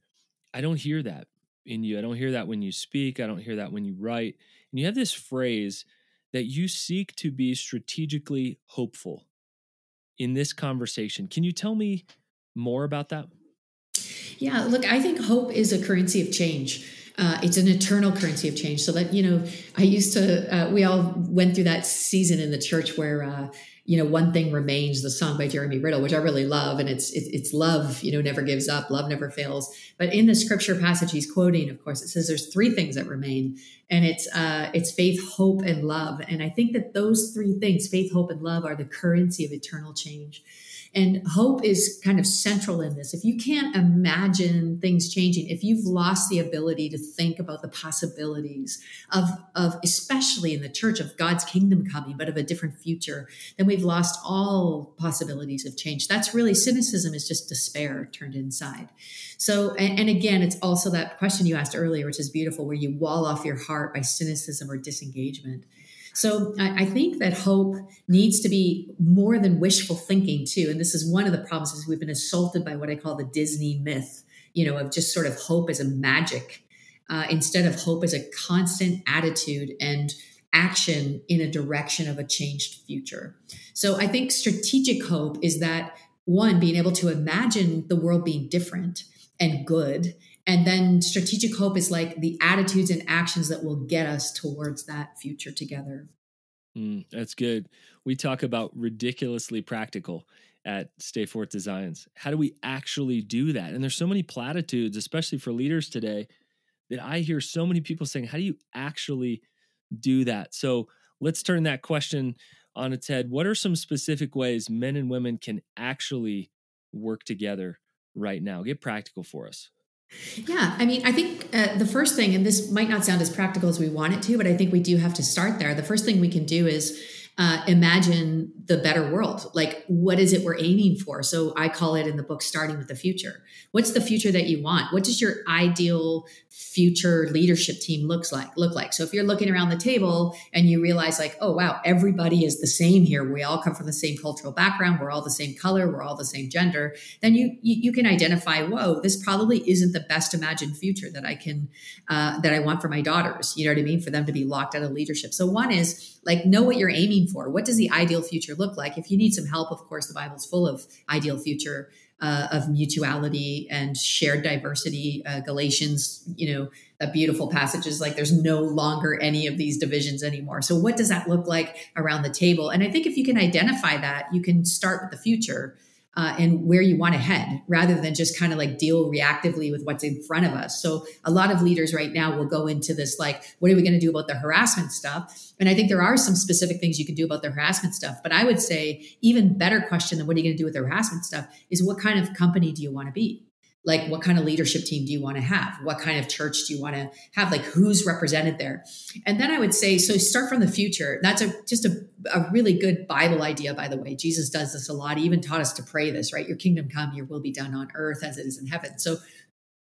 I 0.53 0.61
don't 0.61 0.77
hear 0.77 1.03
that 1.03 1.27
in 1.65 1.83
you. 1.83 1.97
I 1.97 2.01
don't 2.01 2.15
hear 2.15 2.31
that 2.31 2.47
when 2.47 2.61
you 2.61 2.71
speak. 2.71 3.19
I 3.19 3.27
don't 3.27 3.37
hear 3.37 3.57
that 3.57 3.71
when 3.71 3.83
you 3.83 3.95
write. 3.99 4.37
And 4.71 4.79
you 4.79 4.85
have 4.85 4.95
this 4.95 5.11
phrase 5.11 5.85
that 6.33 6.45
you 6.45 6.67
seek 6.67 7.15
to 7.15 7.31
be 7.31 7.53
strategically 7.53 8.59
hopeful 8.65 9.27
in 10.17 10.33
this 10.33 10.53
conversation. 10.53 11.27
Can 11.27 11.43
you 11.43 11.51
tell 11.51 11.75
me 11.75 12.05
more 12.55 12.83
about 12.83 13.09
that? 13.09 13.27
Yeah, 14.37 14.63
look, 14.63 14.85
I 14.91 14.99
think 14.99 15.19
hope 15.19 15.51
is 15.51 15.71
a 15.73 15.83
currency 15.85 16.21
of 16.21 16.31
change. 16.31 16.89
Uh, 17.17 17.39
it's 17.43 17.57
an 17.57 17.67
eternal 17.67 18.11
currency 18.11 18.47
of 18.47 18.55
change. 18.55 18.81
So 18.81 18.91
that, 18.93 19.13
you 19.13 19.21
know, 19.21 19.45
I 19.77 19.83
used 19.83 20.13
to, 20.13 20.55
uh, 20.55 20.71
we 20.71 20.83
all 20.83 21.13
went 21.17 21.55
through 21.55 21.65
that 21.65 21.85
season 21.85 22.39
in 22.39 22.51
the 22.51 22.57
church 22.57 22.97
where, 22.97 23.23
uh, 23.23 23.49
you 23.83 23.97
know, 23.97 24.05
one 24.05 24.31
thing 24.31 24.51
remains 24.51 25.01
the 25.01 25.09
song 25.09 25.37
by 25.37 25.47
Jeremy 25.47 25.79
Riddle, 25.79 26.01
which 26.01 26.13
I 26.13 26.17
really 26.17 26.45
love. 26.45 26.79
And 26.79 26.87
it's, 26.87 27.11
it, 27.11 27.23
it's 27.33 27.51
love, 27.51 28.03
you 28.03 28.11
know, 28.11 28.21
never 28.21 28.43
gives 28.43 28.69
up. 28.69 28.91
Love 28.91 29.09
never 29.09 29.31
fails. 29.31 29.75
But 29.97 30.13
in 30.13 30.27
the 30.27 30.35
scripture 30.35 30.75
passage 30.75 31.11
he's 31.11 31.29
quoting, 31.29 31.69
of 31.69 31.83
course, 31.83 32.03
it 32.03 32.09
says 32.09 32.27
there's 32.27 32.53
three 32.53 32.69
things 32.69 32.95
that 32.95 33.07
remain 33.07 33.57
and 33.89 34.05
it's, 34.05 34.27
uh, 34.35 34.69
it's 34.73 34.91
faith, 34.91 35.19
hope, 35.33 35.63
and 35.63 35.87
love. 35.87 36.21
And 36.27 36.43
I 36.43 36.49
think 36.49 36.73
that 36.73 36.93
those 36.93 37.31
three 37.33 37.53
things, 37.59 37.87
faith, 37.87 38.13
hope, 38.13 38.29
and 38.29 38.41
love 38.41 38.65
are 38.65 38.75
the 38.75 38.85
currency 38.85 39.45
of 39.45 39.51
eternal 39.51 39.93
change. 39.93 40.43
And 40.93 41.25
hope 41.25 41.63
is 41.63 42.01
kind 42.03 42.19
of 42.19 42.27
central 42.27 42.81
in 42.81 42.97
this. 42.97 43.13
If 43.13 43.23
you 43.23 43.37
can't 43.37 43.73
imagine 43.75 44.77
things 44.81 45.13
changing, 45.13 45.47
if 45.47 45.63
you've 45.63 45.85
lost 45.85 46.29
the 46.29 46.39
ability 46.39 46.89
to 46.89 46.97
think 46.97 47.39
about 47.39 47.61
the 47.61 47.69
possibilities 47.69 48.83
of, 49.09 49.29
of 49.55 49.79
especially 49.85 50.53
in 50.53 50.61
the 50.61 50.67
church 50.67 50.99
of 50.99 51.15
God's 51.15 51.45
kingdom 51.45 51.87
coming, 51.89 52.17
but 52.17 52.27
of 52.27 52.35
a 52.35 52.43
different 52.43 52.77
future, 52.77 53.29
then 53.57 53.67
we've 53.67 53.85
lost 53.85 54.19
all 54.25 54.93
possibilities 54.97 55.65
of 55.65 55.77
change. 55.77 56.09
That's 56.09 56.33
really 56.33 56.53
cynicism 56.53 57.13
is 57.13 57.25
just 57.25 57.47
despair 57.47 58.09
turned 58.11 58.35
inside. 58.35 58.89
So, 59.37 59.73
and, 59.75 59.97
and 59.97 60.09
again, 60.09 60.41
it's 60.41 60.57
also 60.61 60.89
that 60.89 61.17
question 61.17 61.45
you 61.45 61.55
asked 61.55 61.75
earlier, 61.75 62.05
which 62.05 62.19
is 62.19 62.29
beautiful, 62.29 62.65
where 62.65 62.75
you 62.75 62.97
wall 62.97 63.25
off 63.25 63.45
your 63.45 63.57
heart 63.57 63.93
by 63.93 64.01
cynicism 64.01 64.69
or 64.69 64.75
disengagement. 64.75 65.63
So 66.21 66.53
I, 66.59 66.83
I, 66.83 66.85
think 66.85 67.17
that 67.17 67.33
hope 67.33 67.77
needs 68.07 68.41
to 68.41 68.49
be 68.49 68.93
more 68.99 69.39
than 69.39 69.59
wishful 69.59 69.95
thinking 69.95 70.45
too. 70.45 70.67
And 70.69 70.79
this 70.79 70.93
is 70.93 71.11
one 71.11 71.25
of 71.25 71.31
the 71.31 71.39
problems 71.39 71.73
is 71.73 71.87
we've 71.87 71.99
been 71.99 72.11
assaulted 72.11 72.63
by 72.63 72.75
what 72.75 72.91
I 72.91 72.95
call 72.95 73.15
the 73.15 73.23
Disney 73.23 73.79
myth, 73.79 74.23
you 74.53 74.63
know, 74.67 74.77
of 74.77 74.91
just 74.91 75.15
sort 75.15 75.25
of 75.25 75.33
hope 75.33 75.67
as 75.67 75.79
a 75.79 75.83
magic 75.83 76.63
uh, 77.09 77.25
instead 77.31 77.65
of 77.65 77.73
hope 77.73 78.03
as 78.03 78.13
a 78.13 78.29
constant 78.47 79.01
attitude 79.07 79.71
and 79.81 80.13
action 80.53 81.23
in 81.27 81.41
a 81.41 81.49
direction 81.49 82.07
of 82.07 82.19
a 82.19 82.23
changed 82.23 82.85
future. 82.85 83.35
So 83.73 83.97
I 83.97 84.05
think 84.05 84.31
strategic 84.31 85.03
hope 85.03 85.39
is 85.41 85.59
that 85.59 85.97
one, 86.25 86.59
being 86.59 86.75
able 86.75 86.91
to 86.91 87.09
imagine 87.09 87.87
the 87.87 87.95
world 87.95 88.23
being 88.23 88.47
different 88.47 89.05
and 89.39 89.65
good 89.65 90.13
and 90.47 90.65
then 90.65 91.01
strategic 91.01 91.55
hope 91.55 91.77
is 91.77 91.91
like 91.91 92.19
the 92.19 92.37
attitudes 92.41 92.89
and 92.89 93.03
actions 93.07 93.49
that 93.49 93.63
will 93.63 93.75
get 93.75 94.07
us 94.07 94.31
towards 94.31 94.85
that 94.85 95.19
future 95.19 95.51
together. 95.51 96.07
Mm, 96.77 97.05
that's 97.11 97.35
good. 97.35 97.69
We 98.05 98.15
talk 98.15 98.43
about 98.43 98.71
ridiculously 98.75 99.61
practical 99.61 100.27
at 100.65 100.91
Stay 100.99 101.25
Forth 101.25 101.49
Designs. 101.49 102.07
How 102.15 102.31
do 102.31 102.37
we 102.37 102.55
actually 102.63 103.21
do 103.21 103.53
that? 103.53 103.73
And 103.73 103.83
there's 103.83 103.95
so 103.95 104.07
many 104.07 104.23
platitudes, 104.23 104.97
especially 104.97 105.37
for 105.37 105.51
leaders 105.51 105.89
today, 105.89 106.27
that 106.89 107.01
I 107.01 107.19
hear 107.19 107.41
so 107.41 107.65
many 107.65 107.81
people 107.81 108.05
saying, 108.05 108.27
How 108.27 108.37
do 108.37 108.43
you 108.43 108.57
actually 108.73 109.41
do 109.97 110.25
that? 110.25 110.53
So 110.53 110.87
let's 111.19 111.43
turn 111.43 111.63
that 111.63 111.81
question 111.81 112.35
on 112.75 112.93
its 112.93 113.07
head. 113.07 113.29
What 113.29 113.45
are 113.45 113.55
some 113.55 113.75
specific 113.75 114.35
ways 114.35 114.69
men 114.69 114.95
and 114.95 115.09
women 115.09 115.37
can 115.37 115.61
actually 115.77 116.51
work 116.93 117.23
together 117.23 117.79
right 118.15 118.41
now? 118.41 118.63
Get 118.63 118.81
practical 118.81 119.23
for 119.23 119.47
us. 119.47 119.69
Yeah, 120.35 120.75
I 120.77 120.85
mean, 120.85 121.05
I 121.05 121.11
think 121.11 121.47
uh, 121.53 121.77
the 121.77 121.85
first 121.85 122.15
thing, 122.15 122.35
and 122.35 122.45
this 122.45 122.71
might 122.71 122.89
not 122.89 123.03
sound 123.03 123.21
as 123.21 123.29
practical 123.29 123.69
as 123.69 123.79
we 123.79 123.89
want 123.89 124.13
it 124.13 124.21
to, 124.23 124.37
but 124.37 124.47
I 124.47 124.55
think 124.55 124.71
we 124.71 124.79
do 124.79 124.97
have 124.97 125.13
to 125.15 125.23
start 125.23 125.59
there. 125.59 125.73
The 125.73 125.83
first 125.83 126.05
thing 126.05 126.19
we 126.19 126.29
can 126.29 126.45
do 126.45 126.67
is 126.67 127.01
uh, 127.37 127.63
imagine 127.67 128.51
the 128.65 128.77
better 128.77 129.11
world. 129.11 129.49
Like, 129.53 129.83
what 129.87 130.19
is 130.19 130.33
it 130.33 130.43
we're 130.43 130.59
aiming 130.59 130.97
for? 130.97 131.23
So 131.23 131.53
I 131.57 131.69
call 131.69 131.95
it 131.95 132.05
in 132.05 132.17
the 132.17 132.23
book, 132.23 132.41
starting 132.41 132.77
with 132.77 132.87
the 132.87 132.95
future. 132.95 133.41
What's 133.71 133.91
the 133.91 134.01
future 134.01 134.31
that 134.31 134.47
you 134.47 134.61
want? 134.61 134.93
What 134.93 135.03
does 135.03 135.21
your 135.21 135.37
ideal 135.47 136.25
future 136.49 137.27
leadership 137.31 137.79
team 137.79 138.07
looks 138.07 138.31
like 138.31 138.49
look 138.57 138.75
like? 138.75 138.93
So 138.93 139.03
if 139.03 139.13
you're 139.13 139.23
looking 139.23 139.49
around 139.49 139.69
the 139.69 139.77
table 139.77 140.35
and 140.53 140.67
you 140.67 140.81
realize, 140.81 141.19
like, 141.19 141.37
oh 141.41 141.51
wow, 141.51 141.79
everybody 141.83 142.45
is 142.45 142.61
the 142.61 142.67
same 142.67 143.03
here. 143.03 143.29
We 143.29 143.43
all 143.43 143.61
come 143.61 143.75
from 143.75 143.87
the 143.87 143.93
same 143.93 144.17
cultural 144.17 144.51
background. 144.51 144.99
We're 144.99 145.11
all 145.11 145.23
the 145.23 145.29
same 145.29 145.55
color. 145.55 145.87
We're 145.87 146.03
all 146.03 146.15
the 146.15 146.25
same 146.25 146.49
gender. 146.49 146.95
Then 147.21 147.33
you 147.33 147.57
you, 147.61 147.75
you 147.81 147.91
can 147.91 148.05
identify, 148.05 148.63
whoa, 148.63 148.99
this 149.01 149.21
probably 149.21 149.69
isn't 149.69 149.93
the 149.93 150.01
best 150.01 150.33
imagined 150.33 150.77
future 150.77 151.09
that 151.11 151.25
I 151.25 151.35
can 151.35 151.69
uh, 152.09 152.39
that 152.41 152.53
I 152.53 152.59
want 152.59 152.81
for 152.81 152.89
my 152.89 153.01
daughters. 153.01 153.53
You 153.55 153.65
know 153.65 153.71
what 153.71 153.79
I 153.79 153.83
mean? 153.83 154.01
For 154.01 154.11
them 154.11 154.25
to 154.25 154.31
be 154.31 154.43
locked 154.43 154.75
out 154.75 154.83
of 154.83 154.91
leadership. 154.91 155.33
So 155.33 155.47
one 155.47 155.71
is 155.71 156.19
like 156.25 156.45
know 156.45 156.61
what 156.61 156.77
you're 156.77 156.89
aiming 156.89 157.27
for. 157.27 157.49
What 157.49 157.65
does 157.65 157.77
the 157.77 157.89
ideal 157.91 158.21
future 158.21 158.53
look 158.55 158.77
like? 158.77 158.97
If 158.97 159.09
you 159.09 159.17
need 159.17 159.33
some 159.33 159.45
help, 159.45 159.71
of 159.71 159.79
course, 159.79 160.07
the 160.07 160.13
Bible's 160.13 160.45
full 160.45 160.67
of 160.67 160.85
ideal 161.09 161.37
future 161.37 161.89
uh, 162.21 162.47
of 162.51 162.69
mutuality 162.69 163.67
and 163.71 163.97
shared 163.97 164.43
diversity. 164.43 165.23
Uh, 165.25 165.39
Galatians, 165.39 166.23
you 166.35 166.53
know, 166.53 166.69
that 166.99 167.11
beautiful 167.11 167.49
passage 167.49 167.87
is 167.87 167.99
like 167.99 168.15
there's 168.15 168.31
no 168.31 168.61
longer 168.61 169.19
any 169.19 169.47
of 169.47 169.57
these 169.57 169.77
divisions 169.77 170.21
anymore. 170.21 170.61
So, 170.61 170.75
what 170.75 170.95
does 170.95 171.09
that 171.09 171.27
look 171.27 171.47
like 171.47 171.89
around 171.95 172.21
the 172.21 172.29
table? 172.29 172.69
And 172.69 172.83
I 172.83 172.91
think 172.91 173.07
if 173.07 173.17
you 173.17 173.25
can 173.25 173.37
identify 173.37 173.97
that, 173.97 174.27
you 174.31 174.41
can 174.41 174.65
start 174.65 175.01
with 175.01 175.11
the 175.11 175.17
future 175.17 175.75
uh, 176.17 176.35
and 176.37 176.65
where 176.67 176.81
you 176.81 176.97
want 176.97 177.13
to 177.13 177.19
head 177.19 177.61
rather 177.67 177.95
than 177.95 178.13
just 178.13 178.37
kind 178.37 178.51
of 178.51 178.59
like 178.59 178.77
deal 178.77 179.09
reactively 179.09 179.71
with 179.71 179.83
what's 179.83 180.03
in 180.03 180.21
front 180.23 180.45
of 180.45 180.53
us. 180.53 180.81
So 180.81 181.05
a 181.23 181.31
lot 181.31 181.51
of 181.51 181.61
leaders 181.61 181.93
right 181.93 182.11
now 182.11 182.37
will 182.37 182.45
go 182.45 182.67
into 182.67 182.93
this 182.93 183.17
like, 183.17 183.43
what 183.59 183.71
are 183.71 183.75
we 183.75 183.81
going 183.81 183.93
to 183.93 183.99
do 183.99 184.09
about 184.09 184.27
the 184.27 184.35
harassment 184.35 184.91
stuff? 184.91 185.53
And 185.59 185.69
I 185.69 185.73
think 185.73 185.89
there 185.89 186.01
are 186.01 186.17
some 186.17 186.35
specific 186.35 186.79
things 186.79 186.99
you 186.99 187.05
can 187.05 187.15
do 187.15 187.25
about 187.25 187.43
the 187.43 187.51
harassment 187.51 187.95
stuff. 187.95 188.17
But 188.21 188.33
I 188.33 188.43
would 188.43 188.59
say 188.59 189.05
even 189.21 189.57
better 189.57 189.81
question 189.81 190.17
than 190.17 190.27
what 190.27 190.35
are 190.35 190.39
you 190.39 190.45
going 190.45 190.57
to 190.57 190.61
do 190.61 190.65
with 190.65 190.73
the 190.73 190.81
harassment 190.81 191.23
stuff 191.23 191.47
is 191.69 191.83
what 191.83 191.97
kind 191.99 192.19
of 192.19 192.33
company 192.33 192.71
do 192.73 192.81
you 192.81 192.91
want 192.91 193.07
to 193.07 193.13
be? 193.13 193.45
Like 193.83 194.07
what 194.09 194.21
kind 194.21 194.37
of 194.37 194.45
leadership 194.45 194.83
team 194.83 195.05
do 195.05 195.11
you 195.11 195.21
want 195.21 195.37
to 195.37 195.41
have? 195.41 195.77
What 195.83 195.99
kind 195.99 196.19
of 196.19 196.27
church 196.27 196.65
do 196.67 196.75
you 196.75 196.81
want 196.81 196.95
to 196.95 197.09
have? 197.33 197.51
Like 197.51 197.61
who's 197.61 198.05
represented 198.05 198.59
there? 198.59 198.83
And 199.25 199.39
then 199.39 199.51
i 199.51 199.57
would 199.57 199.73
say 199.73 199.97
so 199.97 200.17
start 200.17 200.49
from 200.49 200.59
the 200.59 200.67
future. 200.67 201.19
That's 201.23 201.41
a 201.41 201.51
just 201.67 201.85
a, 201.85 202.05
a 202.33 202.47
really 202.51 202.77
good 202.77 203.07
bible 203.07 203.41
idea 203.41 203.73
by 203.73 203.87
the 203.87 203.97
way. 203.97 204.15
Jesus 204.15 204.49
does 204.49 204.73
this 204.73 204.87
a 204.87 204.93
lot. 204.93 205.17
He 205.17 205.23
even 205.23 205.41
taught 205.41 205.61
us 205.61 205.73
to 205.73 205.83
pray 205.83 206.11
this 206.11 206.31
right? 206.31 206.47
Your 206.47 206.57
kingdom 206.57 206.89
come 206.89 207.13
your 207.13 207.25
will 207.25 207.41
be 207.41 207.51
done 207.51 207.73
on 207.73 207.89
earth 207.95 208.23
as 208.23 208.37
it 208.37 208.45
is 208.45 208.59
in 208.59 208.67
heaven. 208.67 208.99
So 208.99 209.17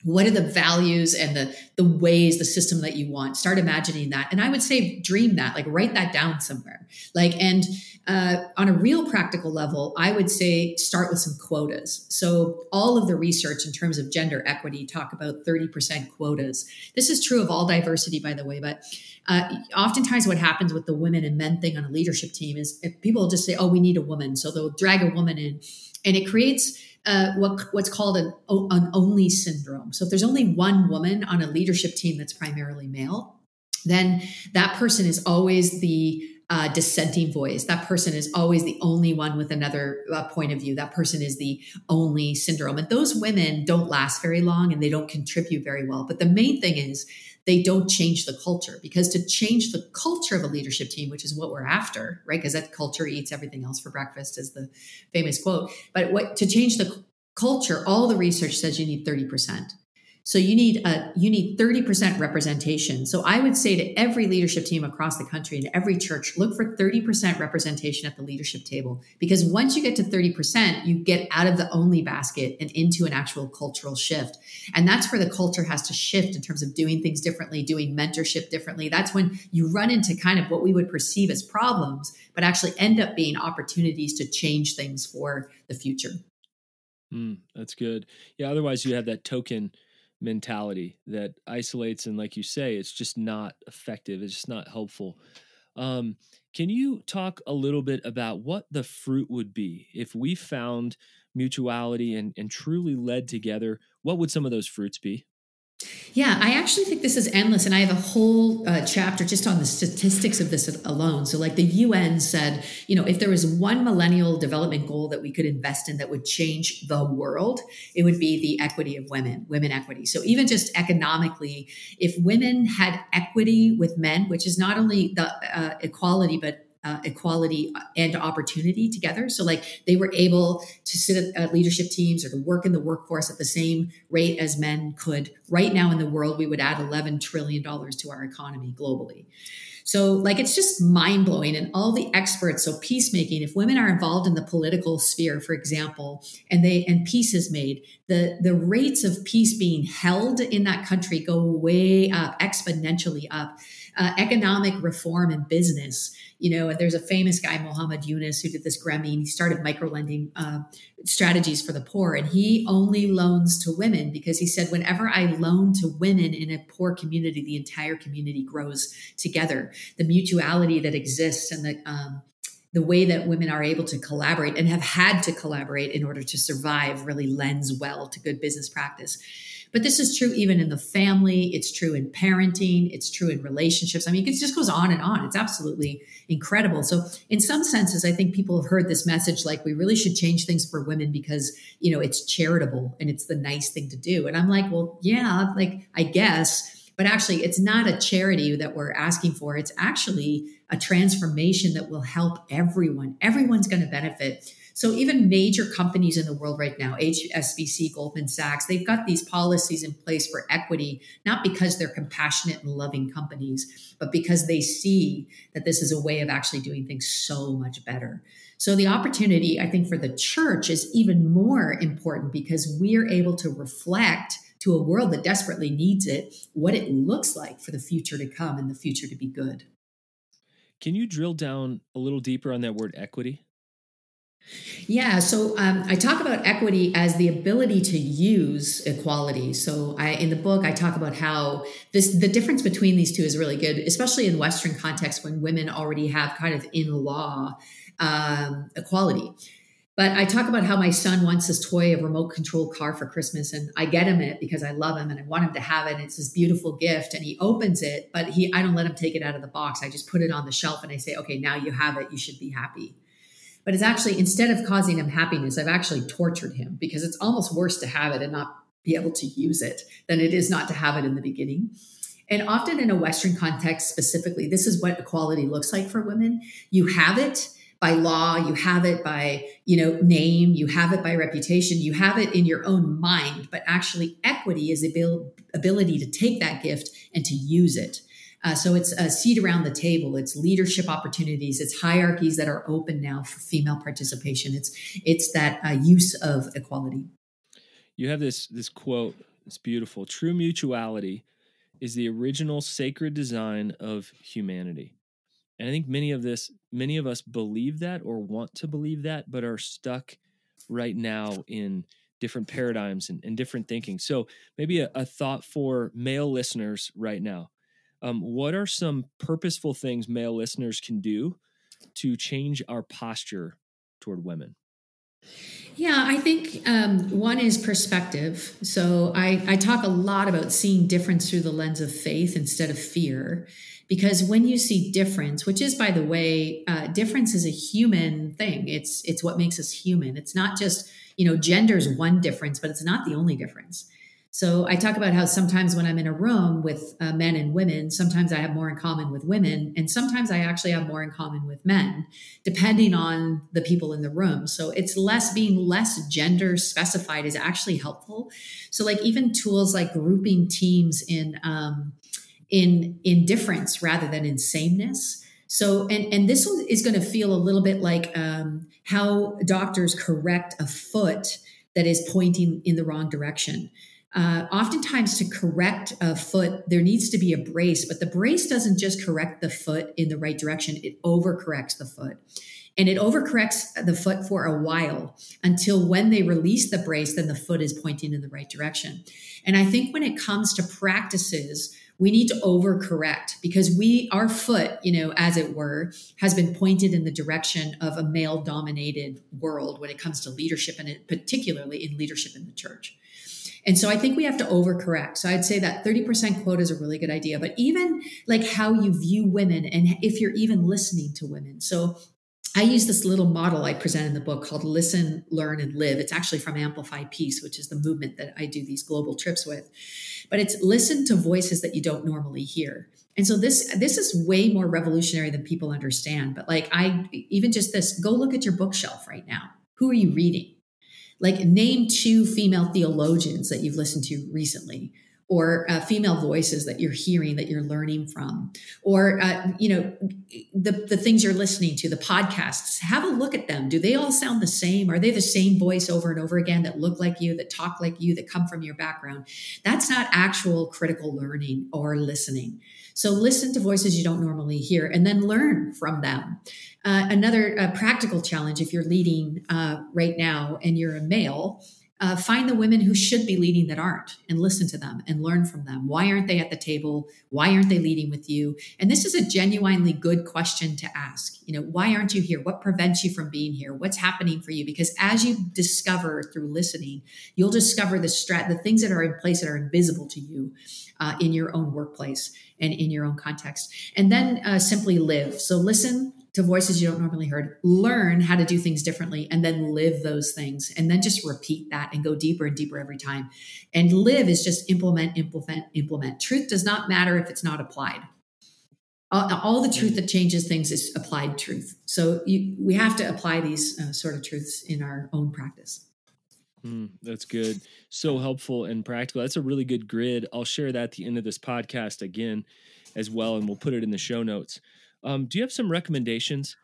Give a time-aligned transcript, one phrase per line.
[0.02, 3.37] what are the values and the the ways the system that you want?
[3.37, 4.28] Start imagining that.
[4.30, 6.87] And i would say dream that like write that down somewhere.
[7.14, 7.64] Like and
[8.07, 12.07] uh, on a real practical level i would say start with some quotas.
[12.09, 16.69] So all of the research in terms of gender equity talk about 30% quotas.
[16.95, 18.83] This is true of all diversity by the way but
[19.28, 22.83] uh, oftentimes what happens with the women and men thing on a leadership team is
[23.02, 24.35] people just say oh we need a woman.
[24.35, 25.61] So they'll drag a woman in
[26.04, 29.92] and it creates uh, what, what's called an, an only syndrome.
[29.92, 33.40] So if there's only one woman on a leadership team that's primarily male,
[33.85, 37.64] then that person is always the uh, dissenting voice.
[37.64, 40.75] That person is always the only one with another uh, point of view.
[40.75, 42.76] That person is the only syndrome.
[42.76, 46.04] And those women don't last very long and they don't contribute very well.
[46.04, 47.07] But the main thing is
[47.47, 51.25] they don't change the culture because to change the culture of a leadership team, which
[51.25, 52.38] is what we're after, right?
[52.38, 54.68] Because that culture eats everything else for breakfast, is the
[55.12, 55.70] famous quote.
[55.94, 57.04] But what to change the
[57.35, 59.73] culture, all the research says you need 30%.
[60.30, 63.04] So you need a you need 30% representation.
[63.04, 66.54] So I would say to every leadership team across the country and every church, look
[66.54, 71.26] for 30% representation at the leadership table because once you get to 30%, you get
[71.32, 74.38] out of the only basket and into an actual cultural shift.
[74.72, 77.96] And that's where the culture has to shift in terms of doing things differently, doing
[77.96, 78.88] mentorship differently.
[78.88, 82.75] That's when you run into kind of what we would perceive as problems, but actually
[82.78, 86.12] end up being opportunities to change things for the future.
[87.12, 88.06] Mm, that's good.
[88.38, 89.72] Yeah, otherwise you have that token
[90.20, 95.18] mentality that isolates and like you say it's just not effective it's just not helpful.
[95.76, 96.16] Um,
[96.54, 99.86] can you talk a little bit about what the fruit would be?
[99.94, 100.96] If we found
[101.34, 105.26] mutuality and, and truly led together what would some of those fruits be
[106.12, 107.66] yeah, I actually think this is endless.
[107.66, 111.25] And I have a whole uh, chapter just on the statistics of this alone.
[111.25, 115.22] So, like the UN said, you know, if there was one Millennium Development Goal that
[115.22, 117.60] we could invest in that would change the world,
[117.94, 120.04] it would be the equity of women, women equity.
[120.04, 121.68] So, even just economically,
[121.99, 126.99] if women had equity with men, which is not only the uh, equality, but uh,
[127.04, 129.28] equality and opportunity together.
[129.28, 132.80] So, like, they were able to sit at leadership teams or to work in the
[132.80, 135.30] workforce at the same rate as men could.
[135.49, 139.26] Right now in the world, we would add $11 trillion to our economy globally.
[139.84, 141.56] So, like, it's just mind blowing.
[141.56, 145.52] And all the experts, so peacemaking, if women are involved in the political sphere, for
[145.52, 150.64] example, and they and peace is made, the the rates of peace being held in
[150.64, 153.58] that country go way up, exponentially up.
[153.96, 158.48] Uh, economic reform and business you know, and there's a famous guy, Muhammad Yunus, who
[158.48, 159.20] did this Grameen.
[159.20, 160.60] He started micro lending uh,
[161.04, 165.26] strategies for the poor, and he only loans to women because he said, whenever I
[165.26, 169.70] loan to women in a poor community, the entire community grows together.
[169.98, 172.22] The mutuality that exists and the um,
[172.72, 176.22] the way that women are able to collaborate and have had to collaborate in order
[176.22, 179.18] to survive really lends well to good business practice.
[179.73, 181.54] But this is true even in the family.
[181.54, 182.93] It's true in parenting.
[182.93, 184.09] It's true in relationships.
[184.09, 185.25] I mean, it just goes on and on.
[185.25, 186.83] It's absolutely incredible.
[186.83, 190.17] So, in some senses, I think people have heard this message like we really should
[190.17, 193.97] change things for women because, you know, it's charitable and it's the nice thing to
[193.97, 194.26] do.
[194.26, 196.91] And I'm like, well, yeah, like, I guess.
[196.97, 199.56] But actually, it's not a charity that we're asking for.
[199.56, 203.17] It's actually a transformation that will help everyone.
[203.21, 208.28] Everyone's going to benefit so even major companies in the world right now, HSBC, Goldman
[208.28, 213.10] Sachs, they've got these policies in place for equity, not because they're compassionate and loving
[213.10, 217.52] companies, but because they see that this is a way of actually doing things so
[217.52, 218.23] much better.
[218.56, 223.06] So the opportunity, I think, for the church is even more important because we are
[223.06, 227.71] able to reflect to a world that desperately needs it what it looks like for
[227.71, 229.64] the future to come and the future to be good.
[230.80, 233.45] Can you drill down a little deeper on that word equity?
[234.86, 239.52] Yeah, so um, I talk about equity as the ability to use equality.
[239.52, 243.23] So I, in the book, I talk about how this the difference between these two
[243.23, 247.56] is really good, especially in Western context when women already have kind of in law
[248.00, 249.32] um, equality.
[249.97, 253.06] But I talk about how my son wants this toy, a remote control car for
[253.06, 255.60] Christmas, and I get him it because I love him and I want him to
[255.60, 255.97] have it.
[255.97, 258.95] And it's this beautiful gift, and he opens it, but he I don't let him
[258.95, 259.82] take it out of the box.
[259.84, 262.10] I just put it on the shelf and I say, okay, now you have it.
[262.10, 262.97] You should be happy.
[263.64, 267.54] But it's actually, instead of causing him happiness, I've actually tortured him because it's almost
[267.54, 270.68] worse to have it and not be able to use it than it is not
[270.68, 271.70] to have it in the beginning.
[272.30, 276.40] And often in a Western context specifically, this is what equality looks like for women.
[276.70, 281.02] You have it by law, you have it by, you know, name, you have it
[281.02, 285.99] by reputation, you have it in your own mind, but actually equity is the ability
[285.99, 288.02] to take that gift and to use it.
[288.42, 290.16] Uh, so it's a seat around the table.
[290.16, 291.60] It's leadership opportunities.
[291.60, 294.54] It's hierarchies that are open now for female participation.
[294.54, 294.70] It's
[295.04, 297.04] it's that uh, use of equality.
[297.96, 299.14] You have this this quote
[299.46, 300.06] It's beautiful.
[300.06, 301.24] True mutuality
[301.80, 304.94] is the original sacred design of humanity.
[305.58, 309.02] And I think many of this, many of us believe that or want to believe
[309.02, 310.16] that, but are stuck
[310.68, 311.84] right now in
[312.18, 313.98] different paradigms and, and different thinking.
[313.98, 314.26] So
[314.56, 317.50] maybe a, a, thought for male listeners right now.
[318.02, 321.36] Um, what are some purposeful things male listeners can do
[321.97, 323.58] to change our posture
[324.00, 324.54] toward women?
[325.76, 328.56] Yeah, I think um, one is perspective.
[328.63, 332.71] So I, I talk a lot about seeing difference through the lens of faith instead
[332.71, 333.47] of fear.
[333.89, 338.34] Because when you see difference, which is, by the way, uh, difference is a human
[338.34, 338.69] thing.
[338.69, 340.17] It's it's what makes us human.
[340.17, 343.91] It's not just you know gender is one difference, but it's not the only difference.
[344.32, 347.52] So I talk about how sometimes when I'm in a room with uh, men and
[347.52, 351.02] women, sometimes I have more in common with women, and sometimes I actually have more
[351.02, 352.06] in common with men,
[352.45, 354.47] depending on the people in the room.
[354.47, 358.30] So it's less being less gender specified is actually helpful.
[358.71, 361.95] So like even tools like grouping teams in um,
[362.50, 365.25] in in difference rather than in sameness.
[365.49, 369.38] So and and this one is going to feel a little bit like um, how
[369.45, 371.38] doctors correct a foot
[371.75, 373.71] that is pointing in the wrong direction
[374.14, 378.49] uh, oftentimes, to correct a foot, there needs to be a brace, but the brace
[378.49, 382.18] doesn't just correct the foot in the right direction, it overcorrects the foot.
[382.76, 387.28] And it overcorrects the foot for a while until when they release the brace, then
[387.28, 389.04] the foot is pointing in the right direction.
[389.44, 394.28] And I think when it comes to practices, we need to overcorrect because we, our
[394.28, 398.40] foot, you know, as it were, has been pointed in the direction of a male
[398.40, 402.96] dominated world when it comes to leadership and particularly in leadership in the church.
[403.66, 405.18] And so I think we have to overcorrect.
[405.18, 408.73] So I'd say that 30% quote is a really good idea, but even like how
[408.73, 411.60] you view women and if you're even listening to women.
[411.60, 411.99] So
[412.56, 415.99] I use this little model I present in the book called Listen, Learn, and Live.
[415.99, 419.46] It's actually from Amplify Peace, which is the movement that I do these global trips
[419.46, 419.70] with.
[420.30, 422.88] But it's listen to voices that you don't normally hear.
[423.16, 426.34] And so this this is way more revolutionary than people understand.
[426.34, 429.50] But like I even just this, go look at your bookshelf right now.
[429.75, 430.54] Who are you reading?
[431.21, 434.93] Like, name two female theologians that you've listened to recently,
[435.28, 438.52] or uh, female voices that you're hearing that you're learning from,
[438.83, 439.97] or uh, you know,
[440.52, 442.80] the the things you're listening to, the podcasts.
[442.80, 443.69] Have a look at them.
[443.69, 444.91] Do they all sound the same?
[444.91, 447.80] Are they the same voice over and over again that look like you, that talk
[447.80, 449.28] like you, that come from your background?
[449.65, 452.61] That's not actual critical learning or listening.
[452.95, 456.41] So listen to voices you don't normally hear and then learn from them.
[456.82, 461.62] Uh, another uh, practical challenge if you're leading uh, right now and you're a male,
[462.00, 465.23] uh, find the women who should be leading that aren't and listen to them and
[465.23, 465.86] learn from them.
[465.86, 467.06] Why aren't they at the table?
[467.28, 468.56] Why aren't they leading with you?
[468.78, 471.36] And this is a genuinely good question to ask.
[471.45, 472.40] You know, why aren't you here?
[472.40, 473.75] What prevents you from being here?
[473.75, 474.64] What's happening for you?
[474.64, 477.02] Because as you discover through listening,
[477.36, 480.54] you'll discover the strat, the things that are in place that are invisible to you
[481.00, 483.71] uh, in your own workplace and in your own context.
[483.95, 485.38] And then simply live.
[485.38, 489.45] So listen to voices you don't normally heard, learn how to do things differently, and
[489.45, 490.73] then live those things.
[490.76, 493.30] And then just repeat that and go deeper and deeper every time.
[493.75, 496.21] And live is just implement, implement, implement.
[496.21, 498.00] Truth does not matter if it's not applied.
[499.12, 501.76] All, the truth that changes things is applied truth.
[501.84, 505.86] So you, we have to apply these uh, sort of truths in our own practice.
[506.64, 507.60] Mm, that's good.
[507.88, 509.23] So helpful and practical.
[509.23, 510.26] That's a really good grid.
[510.32, 512.45] I'll share that at the end of this podcast again
[512.95, 514.60] as well, and we'll put it in the show notes.
[515.02, 516.56] Um, do you have some recommendations,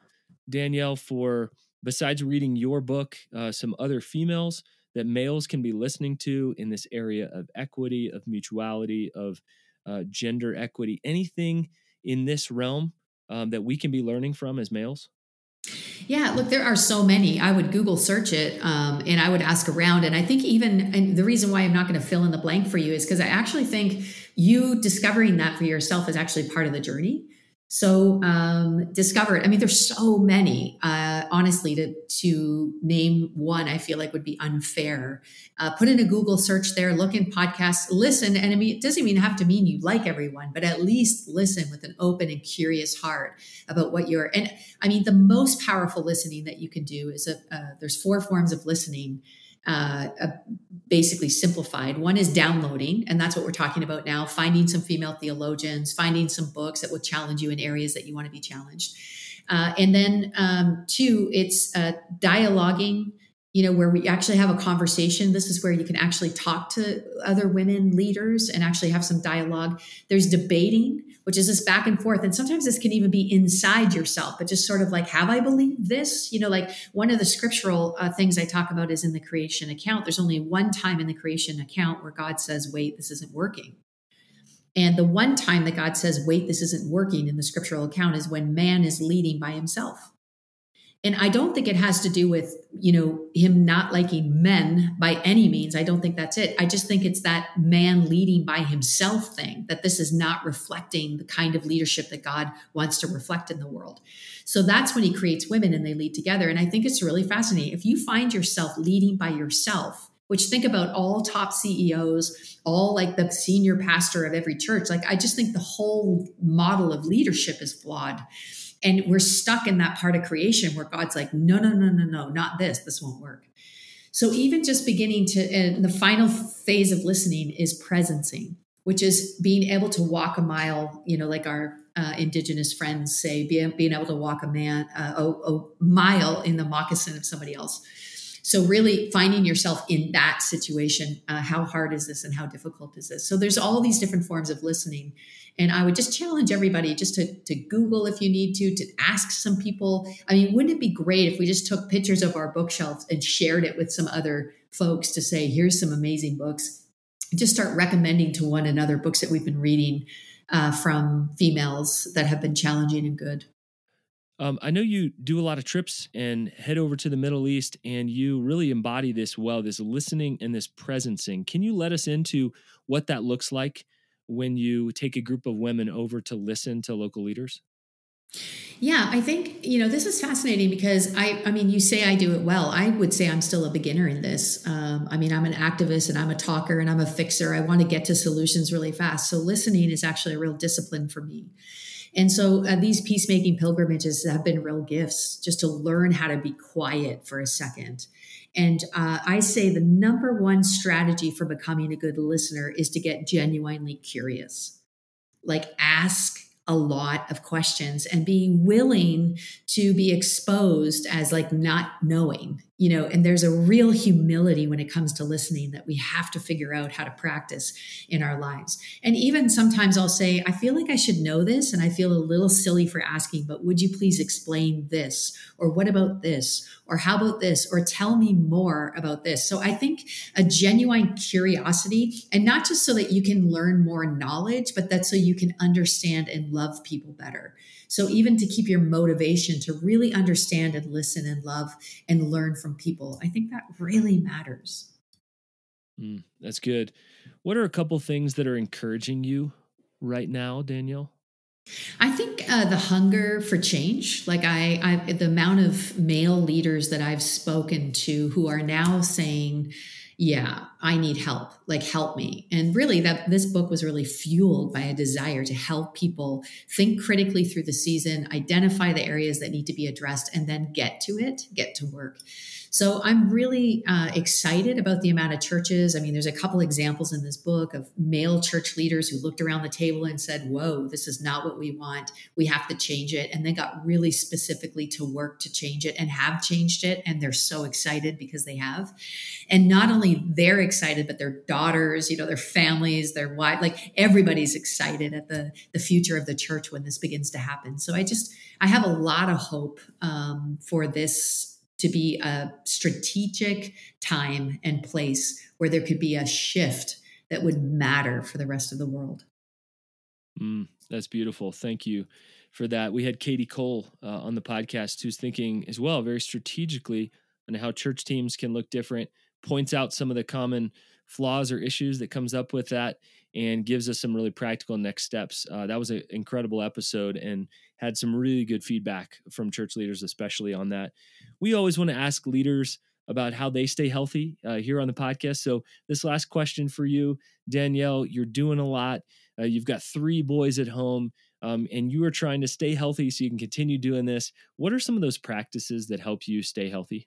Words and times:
Danielle, 0.49 0.97
for 0.97 1.51
besides 1.83 2.23
reading 2.23 2.57
your 2.57 2.81
book, 2.81 3.17
uh, 3.35 3.53
some 3.53 3.75
other 3.79 4.01
females 4.01 4.63
that 4.95 5.07
males 5.07 5.47
can 5.47 5.63
be 5.63 5.73
listening 5.73 6.17
to 6.17 6.55
in 6.59 6.71
this 6.71 6.87
area 6.91 7.31
of 7.33 7.49
equity, 7.55 8.11
of 8.11 8.27
mutuality, 8.27 9.11
of 9.15 9.41
uh, 9.87 10.03
gender 10.11 10.57
equity? 10.57 11.01
Anything 11.05 11.69
in 12.05 12.25
this 12.25 12.51
realm 12.51 12.93
um, 13.29 13.51
that 13.51 13.63
we 13.63 13.77
can 13.77 13.91
be 13.91 14.03
learning 14.03 14.35
from 14.35 14.59
as 14.59 14.73
males? 14.73 15.09
Yeah, 16.07 16.31
look, 16.31 16.49
there 16.49 16.63
are 16.63 16.77
so 16.77 17.03
many. 17.03 17.41
I 17.41 17.51
would 17.51 17.73
Google 17.73 17.97
search 17.97 18.33
it 18.33 18.61
um, 18.63 19.03
and 19.07 19.21
I 19.21 19.29
would 19.29 19.43
ask 19.43 19.69
around. 19.69 20.05
And 20.05 20.15
I 20.15 20.23
think 20.23 20.45
even, 20.45 20.95
and 20.95 21.17
the 21.17 21.25
reason 21.25 21.51
why 21.51 21.63
I'm 21.63 21.73
not 21.73 21.89
going 21.89 22.01
to 22.01 22.07
fill 22.07 22.25
in 22.25 22.31
the 22.31 22.39
blank 22.39 22.69
for 22.69 22.79
you 22.79 22.93
is 22.93 23.05
because 23.05 23.21
I 23.21 23.27
actually 23.27 23.65
think 23.65 24.05
you 24.37 24.81
discovering 24.81 25.39
that 25.39 25.59
for 25.59 25.65
yourself 25.65 26.09
is 26.09 26.17
actually 26.17 26.49
part 26.49 26.67
of 26.67 26.73
the 26.73 26.81
journey. 26.81 27.25
So 27.69 28.23
um, 28.23 28.93
discover 28.93 29.37
it. 29.37 29.45
I 29.45 29.49
mean, 29.49 29.59
there's 29.59 29.89
so 29.89 30.19
many. 30.19 30.79
Uh, 30.83 31.25
honestly, 31.33 31.75
to 31.75 31.95
to 32.21 32.73
name 32.81 33.31
one, 33.35 33.67
I 33.69 33.79
feel 33.79 33.99
like 33.99 34.13
would 34.13 34.23
be 34.23 34.39
unfair. 34.41 35.23
Uh, 35.59 35.75
put 35.75 35.89
in 35.89 35.99
a 35.99 36.05
Google 36.05 36.39
search 36.39 36.77
there, 36.77 36.95
look 36.95 37.15
in 37.15 37.27
podcasts, 37.27 37.89
listen, 37.91 38.37
and 38.37 38.53
I 38.53 38.57
mean, 38.57 38.77
it 38.77 38.83
doesn't 38.83 39.03
even 39.07 39.21
have 39.21 39.35
to 39.37 39.45
mean 39.45 39.67
you 39.67 39.81
like 39.81 40.07
everyone, 40.07 40.53
but 40.55 40.63
at 40.63 40.83
least 40.83 41.29
listen 41.29 41.69
with 41.73 41.83
an 41.83 41.97
open 41.99 42.31
and 42.31 42.43
curious 42.43 43.01
heart 43.01 43.41
about 43.69 43.93
what 43.93 44.09
you're. 44.09 44.31
And 44.33 44.53
I 44.81 44.87
mean, 44.87 45.03
the 45.03 45.13
most 45.13 45.67
powerful 45.67 46.05
listening 46.05 46.45
that 46.45 46.59
you 46.59 46.69
can 46.69 46.85
do 46.85 47.11
is 47.11 47.27
a. 47.27 47.55
Uh, 47.55 47.71
there's 47.81 48.01
four 48.01 48.21
forms 48.21 48.53
of 48.53 48.65
listening 48.65 49.23
uh, 49.67 50.09
basically 50.89 51.29
simplified. 51.29 51.99
One 51.99 52.17
is 52.17 52.33
downloading, 52.33 53.05
and 53.09 53.21
that's 53.21 53.35
what 53.37 53.45
we're 53.45 53.51
talking 53.53 53.83
about 53.83 54.07
now 54.07 54.25
finding 54.25 54.69
some 54.69 54.81
female 54.81 55.15
theologians, 55.15 55.93
finding 55.93 56.29
some 56.29 56.51
books 56.51 56.81
that 56.81 56.91
will 56.91 57.01
challenge 57.01 57.43
you 57.43 57.51
in 57.51 57.59
areas 57.59 57.95
that 57.95 58.07
you 58.07 58.15
want 58.15 58.27
to 58.27 58.31
be 58.31 58.41
challenged. 58.41 58.97
Uh, 59.49 59.73
and 59.79 59.95
then 59.95 60.33
um, 60.37 60.85
two, 60.89 61.29
it's 61.33 61.75
uh, 61.77 61.93
dialoguing, 62.19 63.13
you 63.53 63.63
know, 63.63 63.73
where 63.73 63.91
we 63.91 64.07
actually 64.07 64.37
have 64.37 64.51
a 64.51 64.59
conversation. 64.59 65.33
This 65.33 65.47
is 65.47 65.63
where 65.63 65.73
you 65.73 65.85
can 65.85 65.97
actually 65.97 66.31
talk 66.31 66.71
to 66.71 67.03
other 67.25 67.49
women 67.49 67.97
leaders 67.97 68.49
and 68.49 68.63
actually 68.63 68.91
have 68.91 69.05
some 69.05 69.21
dialogue. 69.21 69.81
There's 70.09 70.27
debating, 70.27 71.03
which 71.27 71.37
is 71.37 71.49
this 71.49 71.61
back 71.61 71.89
and 71.89 72.01
forth. 72.01 72.23
And 72.23 72.33
sometimes 72.33 72.65
this 72.65 72.79
can 72.79 72.93
even 72.93 73.11
be 73.11 73.29
inside 73.33 73.95
yourself, 73.95 74.37
but 74.39 74.47
just 74.47 74.65
sort 74.65 74.81
of 74.81 74.91
like, 74.91 75.09
have 75.09 75.29
I 75.29 75.41
believed 75.41 75.89
this? 75.89 76.33
You 76.33 76.39
know, 76.39 76.49
like 76.49 76.71
one 76.93 77.11
of 77.11 77.19
the 77.19 77.25
scriptural 77.25 77.97
uh, 77.99 78.13
things 78.13 78.39
I 78.39 78.45
talk 78.45 78.71
about 78.71 78.93
is 78.93 79.03
in 79.03 79.13
the 79.13 79.19
creation 79.19 79.69
account. 79.69 80.05
There's 80.05 80.21
only 80.21 80.39
one 80.39 80.71
time 80.71 81.01
in 81.01 81.09
the 81.09 81.15
creation 81.15 81.61
account 81.61 82.05
where 82.05 82.13
God 82.13 82.39
says, 82.39 82.71
wait, 82.73 82.97
this 82.97 83.11
isn't 83.11 83.33
working. 83.33 83.75
And 84.77 84.95
the 84.95 85.03
one 85.03 85.35
time 85.35 85.65
that 85.65 85.75
God 85.75 85.97
says, 85.97 86.23
wait, 86.25 86.47
this 86.47 86.63
isn't 86.63 86.89
working 86.89 87.27
in 87.27 87.37
the 87.37 87.43
scriptural 87.43 87.83
account 87.83 88.15
is 88.15 88.29
when 88.29 88.55
man 88.55 88.85
is 88.85 89.01
leading 89.01 89.41
by 89.41 89.51
himself. 89.51 90.13
And 91.05 91.15
I 91.15 91.29
don't 91.29 91.55
think 91.55 91.69
it 91.69 91.77
has 91.77 92.01
to 92.01 92.09
do 92.09 92.29
with, 92.29 92.53
you 92.73 92.91
know, 92.93 93.27
him 93.33 93.65
not 93.65 93.93
liking 93.93 94.43
men 94.43 94.97
by 94.99 95.21
any 95.25 95.49
means. 95.49 95.77
I 95.77 95.85
don't 95.85 96.01
think 96.01 96.17
that's 96.17 96.37
it. 96.37 96.57
I 96.59 96.67
just 96.67 96.89
think 96.89 97.05
it's 97.05 97.21
that 97.21 97.51
man 97.57 98.07
leading 98.07 98.45
by 98.45 98.59
himself 98.59 99.37
thing, 99.37 99.67
that 99.69 99.85
this 99.85 100.01
is 100.01 100.13
not 100.13 100.45
reflecting 100.45 101.19
the 101.19 101.25
kind 101.25 101.55
of 101.55 101.65
leadership 101.65 102.09
that 102.09 102.25
God 102.25 102.51
wants 102.75 102.99
to 102.99 103.07
reflect 103.07 103.53
in 103.53 103.61
the 103.61 103.69
world. 103.69 104.01
So 104.45 104.63
that's 104.63 104.95
when 104.95 105.05
he 105.05 105.13
creates 105.13 105.49
women 105.49 105.75
and 105.75 105.87
they 105.87 105.95
lead 105.95 106.15
together. 106.15 106.49
And 106.49 106.59
I 106.59 106.67
think 106.67 106.85
it's 106.85 107.03
really 107.03 107.23
fascinating. 107.23 107.73
If 107.73 107.85
you 107.85 108.05
find 108.05 108.35
yourself 108.35 108.77
leading 108.77 109.17
by 109.17 109.29
yourself, 109.29 110.11
which 110.27 110.47
think 110.47 110.65
about 110.65 110.93
all 110.93 111.23
top 111.23 111.53
CEOs, 111.53 112.59
all 112.65 112.97
like 112.97 113.15
the 113.15 113.31
senior 113.31 113.77
pastor 113.77 114.25
of 114.25 114.35
every 114.35 114.57
church, 114.57 114.91
like 114.91 115.07
I 115.07 115.15
just 115.15 115.37
think 115.37 115.53
the 115.53 115.61
whole 115.61 116.29
model 116.43 116.93
of 116.93 117.05
leadership 117.05 117.63
is 117.63 117.73
flawed 117.73 118.21
and 118.87 119.03
we're 119.09 119.19
stuck 119.19 119.67
in 119.67 119.79
that 119.79 119.99
part 119.99 120.15
of 120.15 120.23
creation 120.23 120.75
where 120.77 120.85
God's 120.85 121.17
like, 121.17 121.35
no, 121.35 121.59
no, 121.59 121.71
no, 121.71 121.89
no, 121.89 122.05
no, 122.05 122.29
not 122.29 122.59
this. 122.59 122.79
This 122.79 123.03
won't 123.03 123.21
work. 123.21 123.45
So 124.13 124.31
even 124.31 124.63
just 124.63 124.87
beginning 124.87 125.27
to, 125.27 125.41
and 125.41 125.85
the 125.85 125.89
final 125.89 126.29
phase 126.29 126.93
of 126.93 127.01
listening 127.01 127.51
is 127.51 127.83
presencing, 127.83 128.55
which 128.85 129.03
is 129.03 129.39
being 129.43 129.65
able 129.71 129.91
to 129.91 130.03
walk 130.03 130.39
a 130.39 130.41
mile, 130.41 131.03
you 131.05 131.19
know, 131.19 131.27
like 131.27 131.49
our 131.49 131.77
uh, 131.97 132.13
indigenous 132.17 132.73
friends 132.73 133.21
say, 133.21 133.45
being, 133.45 133.73
being 133.77 133.93
able 133.93 134.07
to 134.07 134.15
walk 134.15 134.45
a 134.45 134.47
man, 134.47 134.87
uh, 134.97 135.15
a, 135.17 135.53
a 135.53 135.65
mile 135.81 136.41
in 136.43 136.57
the 136.57 136.65
moccasin 136.65 137.17
of 137.17 137.27
somebody 137.27 137.55
else. 137.55 137.85
So 138.47 138.63
really 138.63 139.11
finding 139.11 139.45
yourself 139.45 139.85
in 139.89 140.13
that 140.13 140.41
situation, 140.41 141.21
uh, 141.27 141.43
how 141.43 141.65
hard 141.65 141.93
is 141.93 142.07
this 142.07 142.23
and 142.23 142.33
how 142.33 142.47
difficult 142.47 142.97
is 142.97 143.09
this? 143.09 143.29
So 143.29 143.37
there's 143.37 143.59
all 143.59 143.81
these 143.81 143.99
different 143.99 144.25
forms 144.25 144.51
of 144.51 144.63
listening. 144.63 145.15
And 145.59 145.73
I 145.73 145.85
would 145.85 145.97
just 145.97 146.17
challenge 146.17 146.53
everybody 146.53 146.95
just 146.95 147.17
to, 147.17 147.35
to 147.41 147.57
Google 147.57 148.07
if 148.07 148.21
you 148.21 148.31
need 148.31 148.55
to, 148.55 148.73
to 148.77 148.87
ask 149.01 149.33
some 149.33 149.57
people. 149.57 150.09
I 150.29 150.35
mean, 150.35 150.55
wouldn't 150.55 150.73
it 150.73 150.81
be 150.81 150.93
great 150.93 151.33
if 151.33 151.41
we 151.41 151.47
just 151.47 151.67
took 151.67 151.91
pictures 151.91 152.23
of 152.23 152.37
our 152.37 152.53
bookshelves 152.53 153.05
and 153.11 153.21
shared 153.21 153.65
it 153.65 153.77
with 153.77 153.91
some 153.91 154.07
other 154.07 154.55
folks 154.71 155.11
to 155.11 155.23
say, 155.23 155.49
here's 155.49 155.81
some 155.81 155.93
amazing 155.93 156.39
books? 156.39 156.87
Just 157.35 157.53
start 157.53 157.77
recommending 157.77 158.33
to 158.35 158.49
one 158.49 158.65
another 158.65 158.97
books 158.97 159.23
that 159.23 159.31
we've 159.31 159.45
been 159.45 159.61
reading 159.61 160.07
uh, 160.51 160.71
from 160.71 161.31
females 161.37 162.07
that 162.15 162.27
have 162.27 162.41
been 162.41 162.55
challenging 162.55 163.07
and 163.07 163.19
good. 163.19 163.47
Um, 164.39 164.59
I 164.61 164.71
know 164.71 164.83
you 164.83 165.11
do 165.11 165.41
a 165.41 165.43
lot 165.43 165.59
of 165.59 165.65
trips 165.65 166.09
and 166.15 166.49
head 166.51 166.77
over 166.77 166.95
to 166.97 167.09
the 167.09 167.17
Middle 167.17 167.49
East, 167.49 167.77
and 167.85 168.11
you 168.11 168.41
really 168.41 168.71
embody 168.71 169.13
this 169.13 169.39
well 169.39 169.63
this 169.63 169.81
listening 169.81 170.39
and 170.41 170.55
this 170.55 170.69
presencing. 170.69 171.47
Can 171.47 171.63
you 171.63 171.75
let 171.75 171.93
us 171.93 172.07
into 172.07 172.53
what 172.87 173.07
that 173.07 173.25
looks 173.25 173.51
like 173.51 173.87
when 174.27 174.57
you 174.57 174.93
take 174.93 175.17
a 175.17 175.21
group 175.21 175.47
of 175.47 175.55
women 175.55 175.89
over 175.89 176.21
to 176.21 176.35
listen 176.35 176.83
to 176.83 176.95
local 176.95 177.25
leaders? 177.25 177.63
Yeah, 178.79 179.09
I 179.11 179.23
think, 179.23 179.65
you 179.65 179.79
know, 179.79 179.89
this 179.89 180.05
is 180.05 180.21
fascinating 180.21 180.69
because 180.69 181.15
I, 181.17 181.43
I 181.47 181.51
mean, 181.51 181.71
you 181.71 181.81
say 181.81 182.05
I 182.05 182.15
do 182.15 182.35
it 182.35 182.43
well. 182.43 182.67
I 182.67 182.91
would 182.91 183.15
say 183.15 183.31
I'm 183.31 183.41
still 183.41 183.65
a 183.65 183.71
beginner 183.71 184.07
in 184.07 184.21
this. 184.21 184.67
Um, 184.67 185.09
I 185.11 185.17
mean, 185.17 185.33
I'm 185.33 185.47
an 185.47 185.55
activist 185.55 186.11
and 186.11 186.19
I'm 186.19 186.29
a 186.29 186.35
talker 186.35 186.79
and 186.79 186.91
I'm 186.91 187.01
a 187.01 187.07
fixer. 187.07 187.55
I 187.55 187.61
want 187.61 187.81
to 187.81 187.87
get 187.87 188.05
to 188.07 188.15
solutions 188.15 188.73
really 188.73 188.93
fast. 188.93 189.31
So 189.31 189.39
listening 189.39 189.91
is 189.91 190.05
actually 190.05 190.35
a 190.35 190.39
real 190.39 190.53
discipline 190.53 191.09
for 191.09 191.23
me. 191.23 191.53
And 192.17 192.33
so 192.33 192.67
uh, 192.67 192.77
these 192.77 193.03
peacemaking 193.03 193.59
pilgrimages 193.59 194.27
have 194.27 194.43
been 194.43 194.63
real 194.63 194.81
gifts 194.81 195.37
just 195.37 195.61
to 195.61 195.67
learn 195.67 196.13
how 196.13 196.29
to 196.29 196.39
be 196.39 196.53
quiet 196.53 197.29
for 197.29 197.41
a 197.41 197.47
second. 197.47 198.07
And 198.57 198.83
uh, 198.95 199.19
I 199.25 199.41
say 199.41 199.69
the 199.69 199.83
number 199.83 200.33
one 200.33 200.65
strategy 200.65 201.31
for 201.31 201.45
becoming 201.45 201.93
a 201.93 201.97
good 201.97 202.17
listener 202.17 202.73
is 202.75 202.89
to 202.91 203.01
get 203.01 203.27
genuinely 203.27 203.97
curious. 203.97 204.81
Like, 205.45 205.67
ask 205.79 206.39
a 206.67 206.75
lot 206.75 207.31
of 207.31 207.43
questions 207.43 208.07
and 208.07 208.25
be 208.25 208.57
willing 208.59 209.39
to 209.69 209.95
be 209.95 210.11
exposed 210.11 211.07
as 211.07 211.33
like 211.33 211.53
not 211.53 212.03
knowing 212.03 212.63
you 212.79 212.91
know 212.91 213.07
and 213.07 213.25
there's 213.25 213.43
a 213.43 213.51
real 213.51 213.91
humility 213.91 214.67
when 214.67 214.81
it 214.81 214.93
comes 214.93 215.13
to 215.13 215.25
listening 215.25 215.71
that 215.71 215.87
we 215.87 215.97
have 215.97 216.31
to 216.31 216.41
figure 216.41 216.75
out 216.75 216.93
how 216.93 217.05
to 217.05 217.11
practice 217.13 217.73
in 218.09 218.23
our 218.23 218.39
lives. 218.39 218.79
And 219.03 219.17
even 219.17 219.49
sometimes 219.49 219.97
i'll 219.97 220.09
say 220.09 220.43
i 220.47 220.53
feel 220.53 220.75
like 220.75 220.91
i 220.91 220.97
should 220.97 221.17
know 221.17 221.45
this 221.45 221.73
and 221.73 221.83
i 221.83 221.89
feel 221.89 222.13
a 222.13 222.19
little 222.19 222.49
silly 222.49 222.87
for 222.87 223.03
asking 223.03 223.45
but 223.47 223.65
would 223.65 223.81
you 223.81 223.97
please 223.97 224.21
explain 224.21 224.89
this? 224.91 225.37
Or 225.59 225.71
what 225.71 225.89
about 225.89 226.23
this? 226.23 226.69
Or 226.87 226.99
how 226.99 227.17
about 227.17 227.41
this? 227.41 227.67
Or 227.73 227.85
tell 227.85 228.17
me 228.17 228.33
more 228.33 228.93
about 228.97 229.25
this. 229.25 229.49
So 229.49 229.61
i 229.61 229.73
think 229.73 230.09
a 230.37 230.43
genuine 230.43 231.15
curiosity 231.15 232.25
and 232.33 232.45
not 232.45 232.67
just 232.67 232.85
so 232.85 232.95
that 232.95 233.13
you 233.13 233.23
can 233.23 233.51
learn 233.51 233.85
more 233.85 234.05
knowledge 234.05 234.75
but 234.75 234.91
that 234.91 235.07
so 235.07 235.17
you 235.17 235.35
can 235.35 235.55
understand 235.61 236.29
and 236.29 236.53
love 236.53 236.83
people 236.85 237.13
better 237.13 237.55
so 237.89 238.09
even 238.09 238.37
to 238.37 238.47
keep 238.47 238.69
your 238.69 238.81
motivation 238.81 239.61
to 239.61 239.73
really 239.75 240.13
understand 240.13 240.75
and 240.75 240.93
listen 240.93 241.27
and 241.27 241.45
love 241.45 241.75
and 242.09 242.31
learn 242.31 242.55
from 242.55 242.75
people 242.75 243.19
i 243.23 243.29
think 243.29 243.51
that 243.51 243.63
really 243.79 244.19
matters. 244.19 244.93
Mm, 246.01 246.25
that's 246.41 246.61
good. 246.61 246.93
What 247.43 247.57
are 247.57 247.65
a 247.65 247.71
couple 247.71 247.99
things 247.99 248.35
that 248.35 248.47
are 248.47 248.57
encouraging 248.57 249.25
you 249.25 249.53
right 250.01 250.29
now 250.29 250.63
danielle? 250.63 251.13
I 251.99 252.11
think 252.11 252.45
uh, 252.49 252.67
the 252.67 252.77
hunger 252.77 253.41
for 253.41 253.59
change, 253.59 254.27
like 254.29 254.45
I, 254.45 255.03
I, 255.09 255.13
the 255.13 255.27
amount 255.27 255.61
of 255.61 255.99
male 255.99 256.41
leaders 256.41 256.91
that 256.91 257.01
I've 257.01 257.23
spoken 257.23 257.93
to 257.93 258.29
who 258.29 258.47
are 258.47 258.63
now 258.63 259.01
saying, 259.01 259.73
yeah, 260.19 260.65
I 260.81 260.97
need 260.97 261.19
help, 261.19 261.53
like 261.67 261.83
help 261.83 262.17
me. 262.17 262.49
And 262.51 262.75
really 262.75 263.01
that 263.01 263.29
this 263.29 263.45
book 263.45 263.69
was 263.69 263.85
really 263.85 264.05
fueled 264.05 264.73
by 264.73 264.81
a 264.81 264.95
desire 264.95 265.45
to 265.45 265.53
help 265.53 265.95
people 265.95 266.43
think 266.75 267.03
critically 267.03 267.45
through 267.45 267.65
the 267.65 267.73
season, 267.73 268.27
identify 268.33 268.95
the 268.95 269.05
areas 269.05 269.41
that 269.41 269.51
need 269.51 269.67
to 269.67 269.75
be 269.75 269.87
addressed 269.87 270.35
and 270.35 270.49
then 270.49 270.73
get 270.73 271.03
to 271.03 271.13
it, 271.19 271.43
get 271.53 271.75
to 271.77 271.87
work. 271.87 272.19
So 272.77 273.01
I'm 273.03 273.31
really 273.31 273.83
uh, 273.89 274.11
excited 274.15 274.77
about 274.79 275.01
the 275.01 275.09
amount 275.09 275.33
of 275.33 275.41
churches. 275.41 275.97
I 275.97 276.01
mean, 276.01 276.13
there's 276.13 276.27
a 276.27 276.33
couple 276.33 276.61
examples 276.61 277.11
in 277.11 277.25
this 277.25 277.39
book 277.39 277.73
of 277.73 277.89
male 277.97 278.39
church 278.43 278.77
leaders 278.77 279.09
who 279.09 279.17
looked 279.17 279.41
around 279.41 279.63
the 279.63 279.71
table 279.71 280.05
and 280.05 280.21
said, 280.21 280.51
Whoa, 280.51 280.87
this 280.87 281.09
is 281.09 281.23
not 281.23 281.47
what 281.47 281.59
we 281.59 281.71
want. 281.71 282.13
We 282.37 282.45
have 282.45 282.69
to 282.69 282.75
change 282.75 283.15
it. 283.15 283.31
And 283.33 283.47
they 283.47 283.55
got 283.55 283.83
really 283.83 284.11
specifically 284.11 284.87
to 284.89 285.11
work 285.11 285.41
to 285.41 285.51
change 285.51 285.87
it 285.87 285.97
and 285.99 286.11
have 286.11 286.43
changed 286.43 286.85
it. 286.85 287.03
And 287.07 287.23
they're 287.23 287.33
so 287.33 287.65
excited 287.65 288.19
because 288.19 288.45
they 288.45 288.57
have. 288.57 288.93
And 289.49 289.69
not 289.69 289.91
only 289.91 290.23
they're 290.37 290.61
excited, 290.61 291.07
but 291.07 291.17
their 291.19 291.31
daughters, 291.49 292.11
you 292.11 292.19
know, 292.19 292.27
their 292.27 292.37
families, 292.37 293.15
their 293.15 293.35
wife, 293.35 293.63
like 293.63 293.95
everybody's 293.97 294.55
excited 294.55 295.15
at 295.15 295.29
the, 295.29 295.51
the 295.73 295.79
future 295.79 296.19
of 296.19 296.27
the 296.27 296.35
church 296.35 296.71
when 296.71 296.85
this 296.85 296.99
begins 296.99 297.31
to 297.31 297.39
happen. 297.39 297.79
So 297.79 297.95
I 297.95 298.03
just, 298.03 298.35
I 298.61 298.67
have 298.67 298.85
a 298.85 298.93
lot 298.93 299.31
of 299.31 299.39
hope 299.39 299.81
um, 300.03 300.59
for 300.61 300.87
this 300.87 301.56
to 301.79 301.89
be 301.89 302.19
a 302.21 302.53
strategic 302.65 303.75
time 304.01 304.59
and 304.65 304.83
place 304.83 305.51
where 305.59 305.71
there 305.71 305.81
could 305.81 306.01
be 306.01 306.17
a 306.17 306.27
shift 306.27 306.97
that 307.31 307.43
would 307.43 307.63
matter 307.63 308.23
for 308.23 308.39
the 308.39 308.47
rest 308.47 308.73
of 308.73 308.79
the 308.79 308.87
world. 308.87 309.25
Mm, 310.41 310.69
that's 310.91 311.07
beautiful. 311.07 311.53
Thank 311.53 311.87
you 311.87 312.07
for 312.53 312.69
that. 312.69 312.93
We 312.93 313.05
had 313.05 313.21
Katie 313.21 313.47
Cole 313.47 313.87
uh, 314.03 314.21
on 314.21 314.35
the 314.35 314.43
podcast 314.43 315.03
who's 315.03 315.17
thinking 315.17 315.65
as 315.69 315.81
well 315.81 316.03
very 316.03 316.21
strategically 316.21 317.11
on 317.49 317.55
how 317.55 317.73
church 317.73 318.05
teams 318.05 318.37
can 318.37 318.53
look 318.53 318.71
different, 318.71 319.11
points 319.47 319.73
out 319.73 319.93
some 319.93 320.11
of 320.11 320.17
the 320.17 320.25
common 320.25 320.73
flaws 321.07 321.53
or 321.53 321.59
issues 321.59 321.99
that 322.01 322.11
comes 322.11 322.35
up 322.35 322.53
with 322.53 322.69
that 322.69 322.99
and 323.35 323.65
gives 323.67 323.89
us 323.89 324.01
some 324.01 324.15
really 324.15 324.31
practical 324.31 324.77
next 324.77 325.05
steps. 325.05 325.47
Uh, 325.51 325.67
that 325.67 325.79
was 325.79 325.91
an 325.91 326.03
incredible 326.11 326.63
episode 326.63 327.17
and 327.17 327.47
had 327.77 327.97
some 327.97 328.15
really 328.15 328.45
good 328.45 328.65
feedback 328.65 329.19
from 329.31 329.51
church 329.51 329.77
leaders, 329.77 330.03
especially 330.03 330.55
on 330.55 330.71
that. 330.71 330.93
We 331.41 331.55
always 331.55 331.79
want 331.79 331.91
to 331.91 331.97
ask 331.97 332.27
leaders 332.27 332.79
about 333.09 333.35
how 333.35 333.51
they 333.51 333.67
stay 333.67 333.89
healthy 333.89 334.37
uh, 334.45 334.57
here 334.57 334.81
on 334.81 334.89
the 334.89 334.93
podcast. 334.93 335.37
So, 335.37 335.63
this 335.89 336.03
last 336.03 336.25
question 336.25 336.69
for 336.69 336.87
you, 336.87 337.19
Danielle, 337.49 338.05
you're 338.05 338.25
doing 338.25 338.59
a 338.59 338.67
lot. 338.67 339.03
Uh, 339.39 339.45
you've 339.45 339.65
got 339.65 339.83
three 339.83 340.23
boys 340.23 340.59
at 340.59 340.67
home, 340.67 341.13
um, 341.43 341.69
and 341.71 341.93
you 341.93 342.03
are 342.05 342.11
trying 342.11 342.41
to 342.41 342.49
stay 342.49 342.75
healthy 342.75 343.11
so 343.11 343.23
you 343.23 343.31
can 343.31 343.39
continue 343.39 343.79
doing 343.79 344.07
this. 344.07 344.33
What 344.57 344.73
are 344.73 344.81
some 344.81 344.97
of 344.97 345.03
those 345.03 345.19
practices 345.19 345.87
that 345.89 346.01
help 346.01 346.27
you 346.27 346.43
stay 346.43 346.69
healthy? 346.69 347.07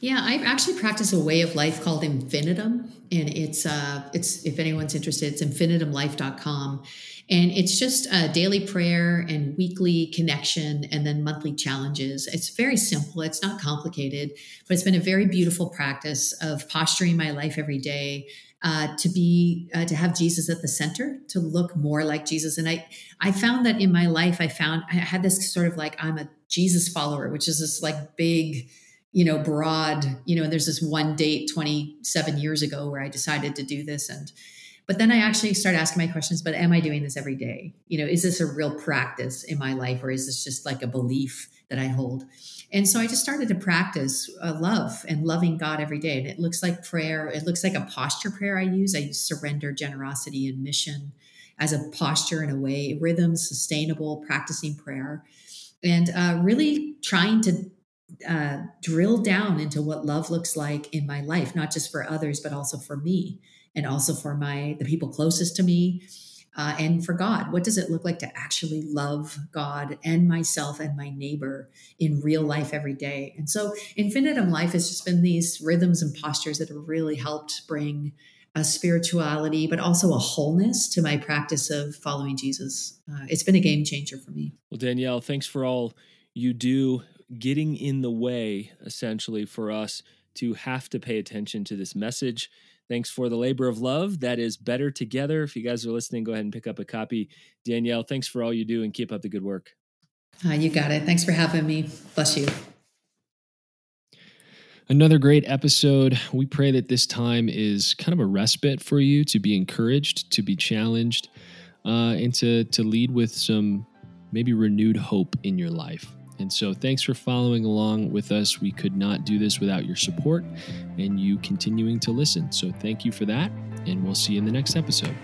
Yeah, 0.00 0.20
I 0.22 0.36
actually 0.36 0.80
practice 0.80 1.12
a 1.12 1.20
way 1.20 1.42
of 1.42 1.54
life 1.54 1.82
called 1.82 2.02
infinitum. 2.02 2.92
And 3.12 3.28
it's 3.28 3.66
uh 3.66 4.08
it's 4.14 4.44
if 4.44 4.58
anyone's 4.58 4.94
interested, 4.94 5.32
it's 5.32 5.42
infinitumlife.com. 5.42 6.82
And 7.28 7.52
it's 7.52 7.78
just 7.78 8.06
a 8.12 8.28
daily 8.28 8.66
prayer 8.66 9.24
and 9.28 9.56
weekly 9.56 10.06
connection 10.08 10.84
and 10.90 11.06
then 11.06 11.22
monthly 11.22 11.54
challenges. 11.54 12.26
It's 12.26 12.48
very 12.48 12.76
simple, 12.76 13.22
it's 13.22 13.40
not 13.40 13.60
complicated, 13.60 14.32
but 14.66 14.74
it's 14.74 14.82
been 14.82 14.96
a 14.96 15.00
very 15.00 15.26
beautiful 15.26 15.68
practice 15.68 16.32
of 16.42 16.68
posturing 16.68 17.16
my 17.16 17.30
life 17.30 17.56
every 17.56 17.78
day 17.78 18.26
uh, 18.62 18.94
to 18.96 19.08
be 19.08 19.70
uh, 19.74 19.84
to 19.86 19.94
have 19.94 20.16
Jesus 20.16 20.50
at 20.50 20.60
the 20.60 20.68
center, 20.68 21.18
to 21.28 21.40
look 21.40 21.74
more 21.76 22.04
like 22.04 22.26
Jesus. 22.26 22.58
And 22.58 22.68
I 22.68 22.86
I 23.20 23.32
found 23.32 23.64
that 23.66 23.80
in 23.80 23.92
my 23.92 24.06
life, 24.06 24.40
I 24.40 24.48
found 24.48 24.82
I 24.90 24.96
had 24.96 25.22
this 25.22 25.52
sort 25.52 25.66
of 25.66 25.76
like 25.76 26.02
I'm 26.02 26.18
a 26.18 26.28
Jesus 26.48 26.88
follower, 26.88 27.28
which 27.30 27.48
is 27.48 27.60
this 27.60 27.80
like 27.82 28.16
big, 28.16 28.68
you 29.12 29.24
know, 29.24 29.38
broad, 29.38 30.04
you 30.24 30.40
know. 30.40 30.48
There's 30.48 30.66
this 30.66 30.82
one 30.82 31.16
date 31.16 31.50
27 31.52 32.38
years 32.38 32.62
ago 32.62 32.88
where 32.88 33.02
I 33.02 33.08
decided 33.08 33.56
to 33.56 33.62
do 33.62 33.84
this, 33.84 34.08
and 34.08 34.30
but 34.86 34.98
then 34.98 35.12
I 35.12 35.18
actually 35.18 35.54
started 35.54 35.78
asking 35.78 36.06
my 36.06 36.12
questions. 36.12 36.42
But 36.42 36.54
am 36.54 36.72
I 36.72 36.80
doing 36.80 37.02
this 37.02 37.16
every 37.16 37.36
day? 37.36 37.74
You 37.88 37.98
know, 37.98 38.06
is 38.06 38.22
this 38.22 38.40
a 38.40 38.46
real 38.46 38.74
practice 38.78 39.44
in 39.44 39.58
my 39.58 39.72
life, 39.72 40.02
or 40.02 40.10
is 40.10 40.26
this 40.26 40.44
just 40.44 40.66
like 40.66 40.82
a 40.82 40.86
belief 40.86 41.48
that 41.68 41.78
I 41.78 41.86
hold? 41.86 42.24
And 42.72 42.88
so 42.88 43.00
I 43.00 43.06
just 43.06 43.22
started 43.22 43.48
to 43.48 43.54
practice 43.54 44.30
uh, 44.40 44.56
love 44.60 45.04
and 45.08 45.24
loving 45.24 45.58
God 45.58 45.80
every 45.80 45.98
day. 45.98 46.18
And 46.18 46.26
it 46.26 46.38
looks 46.38 46.62
like 46.62 46.84
prayer. 46.84 47.26
It 47.26 47.44
looks 47.44 47.64
like 47.64 47.74
a 47.74 47.88
posture 47.90 48.30
prayer 48.30 48.58
I 48.58 48.62
use. 48.62 48.94
I 48.94 49.00
use 49.00 49.20
surrender, 49.20 49.72
generosity, 49.72 50.48
and 50.48 50.62
mission 50.62 51.12
as 51.58 51.72
a 51.72 51.88
posture 51.90 52.42
in 52.42 52.50
a 52.50 52.56
way, 52.56 52.96
rhythm, 53.00 53.36
sustainable, 53.36 54.24
practicing 54.26 54.74
prayer, 54.74 55.24
and 55.84 56.10
uh, 56.16 56.40
really 56.42 56.96
trying 57.02 57.42
to 57.42 57.70
uh, 58.28 58.58
drill 58.82 59.18
down 59.18 59.60
into 59.60 59.82
what 59.82 60.04
love 60.04 60.30
looks 60.30 60.56
like 60.56 60.92
in 60.94 61.06
my 61.06 61.20
life, 61.20 61.54
not 61.54 61.70
just 61.70 61.90
for 61.90 62.08
others, 62.08 62.40
but 62.40 62.52
also 62.52 62.78
for 62.78 62.96
me 62.96 63.40
and 63.74 63.86
also 63.86 64.14
for 64.14 64.36
my 64.36 64.76
the 64.78 64.84
people 64.84 65.08
closest 65.08 65.56
to 65.56 65.62
me 65.62 66.02
uh, 66.56 66.74
and 66.78 67.04
for 67.04 67.12
God. 67.12 67.52
What 67.52 67.64
does 67.64 67.78
it 67.78 67.90
look 67.90 68.04
like 68.04 68.18
to 68.20 68.38
actually 68.38 68.82
love 68.82 69.38
God 69.52 69.98
and 70.04 70.28
myself 70.28 70.80
and 70.80 70.96
my 70.96 71.10
neighbor 71.10 71.70
in 71.98 72.20
real 72.20 72.42
life 72.42 72.74
every 72.74 72.94
day? 72.94 73.34
And 73.38 73.48
so, 73.48 73.74
Infinitum 73.96 74.50
Life 74.50 74.72
has 74.72 74.88
just 74.88 75.04
been 75.04 75.22
these 75.22 75.60
rhythms 75.60 76.02
and 76.02 76.14
postures 76.14 76.58
that 76.58 76.68
have 76.68 76.88
really 76.88 77.16
helped 77.16 77.66
bring 77.68 78.12
a 78.56 78.64
spirituality, 78.64 79.68
but 79.68 79.78
also 79.78 80.12
a 80.12 80.18
wholeness 80.18 80.88
to 80.88 81.02
my 81.02 81.16
practice 81.16 81.70
of 81.70 81.94
following 81.94 82.36
Jesus. 82.36 82.98
Uh, 83.10 83.26
it's 83.28 83.44
been 83.44 83.54
a 83.54 83.60
game 83.60 83.84
changer 83.84 84.18
for 84.18 84.32
me. 84.32 84.52
Well, 84.70 84.78
Danielle, 84.78 85.20
thanks 85.20 85.46
for 85.46 85.64
all 85.64 85.92
you 86.34 86.52
do, 86.52 87.02
getting 87.38 87.76
in 87.76 88.00
the 88.00 88.10
way 88.10 88.72
essentially 88.84 89.44
for 89.44 89.70
us 89.70 90.02
to 90.34 90.54
have 90.54 90.88
to 90.88 90.98
pay 90.98 91.18
attention 91.18 91.64
to 91.64 91.76
this 91.76 91.94
message 91.94 92.50
Thanks 92.90 93.08
for 93.08 93.28
the 93.28 93.36
labor 93.36 93.68
of 93.68 93.78
love. 93.78 94.18
That 94.18 94.40
is 94.40 94.56
better 94.56 94.90
together. 94.90 95.44
If 95.44 95.54
you 95.54 95.62
guys 95.62 95.86
are 95.86 95.92
listening, 95.92 96.24
go 96.24 96.32
ahead 96.32 96.44
and 96.44 96.52
pick 96.52 96.66
up 96.66 96.80
a 96.80 96.84
copy. 96.84 97.28
Danielle, 97.64 98.02
thanks 98.02 98.26
for 98.26 98.42
all 98.42 98.52
you 98.52 98.64
do 98.64 98.82
and 98.82 98.92
keep 98.92 99.12
up 99.12 99.22
the 99.22 99.28
good 99.28 99.44
work. 99.44 99.70
Uh, 100.44 100.54
you 100.54 100.70
got 100.70 100.90
it. 100.90 101.04
Thanks 101.04 101.22
for 101.22 101.30
having 101.30 101.64
me. 101.68 101.88
Bless 102.16 102.36
you. 102.36 102.48
Another 104.88 105.18
great 105.18 105.44
episode. 105.46 106.18
We 106.32 106.46
pray 106.46 106.72
that 106.72 106.88
this 106.88 107.06
time 107.06 107.48
is 107.48 107.94
kind 107.94 108.12
of 108.12 108.18
a 108.18 108.26
respite 108.26 108.82
for 108.82 108.98
you 108.98 109.22
to 109.26 109.38
be 109.38 109.56
encouraged, 109.56 110.32
to 110.32 110.42
be 110.42 110.56
challenged, 110.56 111.28
uh, 111.84 112.16
and 112.18 112.34
to, 112.34 112.64
to 112.64 112.82
lead 112.82 113.12
with 113.12 113.30
some 113.30 113.86
maybe 114.32 114.52
renewed 114.52 114.96
hope 114.96 115.36
in 115.44 115.58
your 115.58 115.70
life. 115.70 116.12
And 116.40 116.52
so, 116.52 116.72
thanks 116.72 117.02
for 117.02 117.14
following 117.14 117.64
along 117.64 118.10
with 118.10 118.32
us. 118.32 118.60
We 118.60 118.72
could 118.72 118.96
not 118.96 119.24
do 119.24 119.38
this 119.38 119.60
without 119.60 119.84
your 119.84 119.96
support 119.96 120.44
and 120.98 121.20
you 121.20 121.38
continuing 121.38 122.00
to 122.00 122.10
listen. 122.10 122.50
So, 122.50 122.72
thank 122.80 123.04
you 123.04 123.12
for 123.12 123.26
that, 123.26 123.52
and 123.86 124.02
we'll 124.02 124.14
see 124.14 124.32
you 124.32 124.38
in 124.38 124.46
the 124.46 124.52
next 124.52 124.74
episode. 124.74 125.14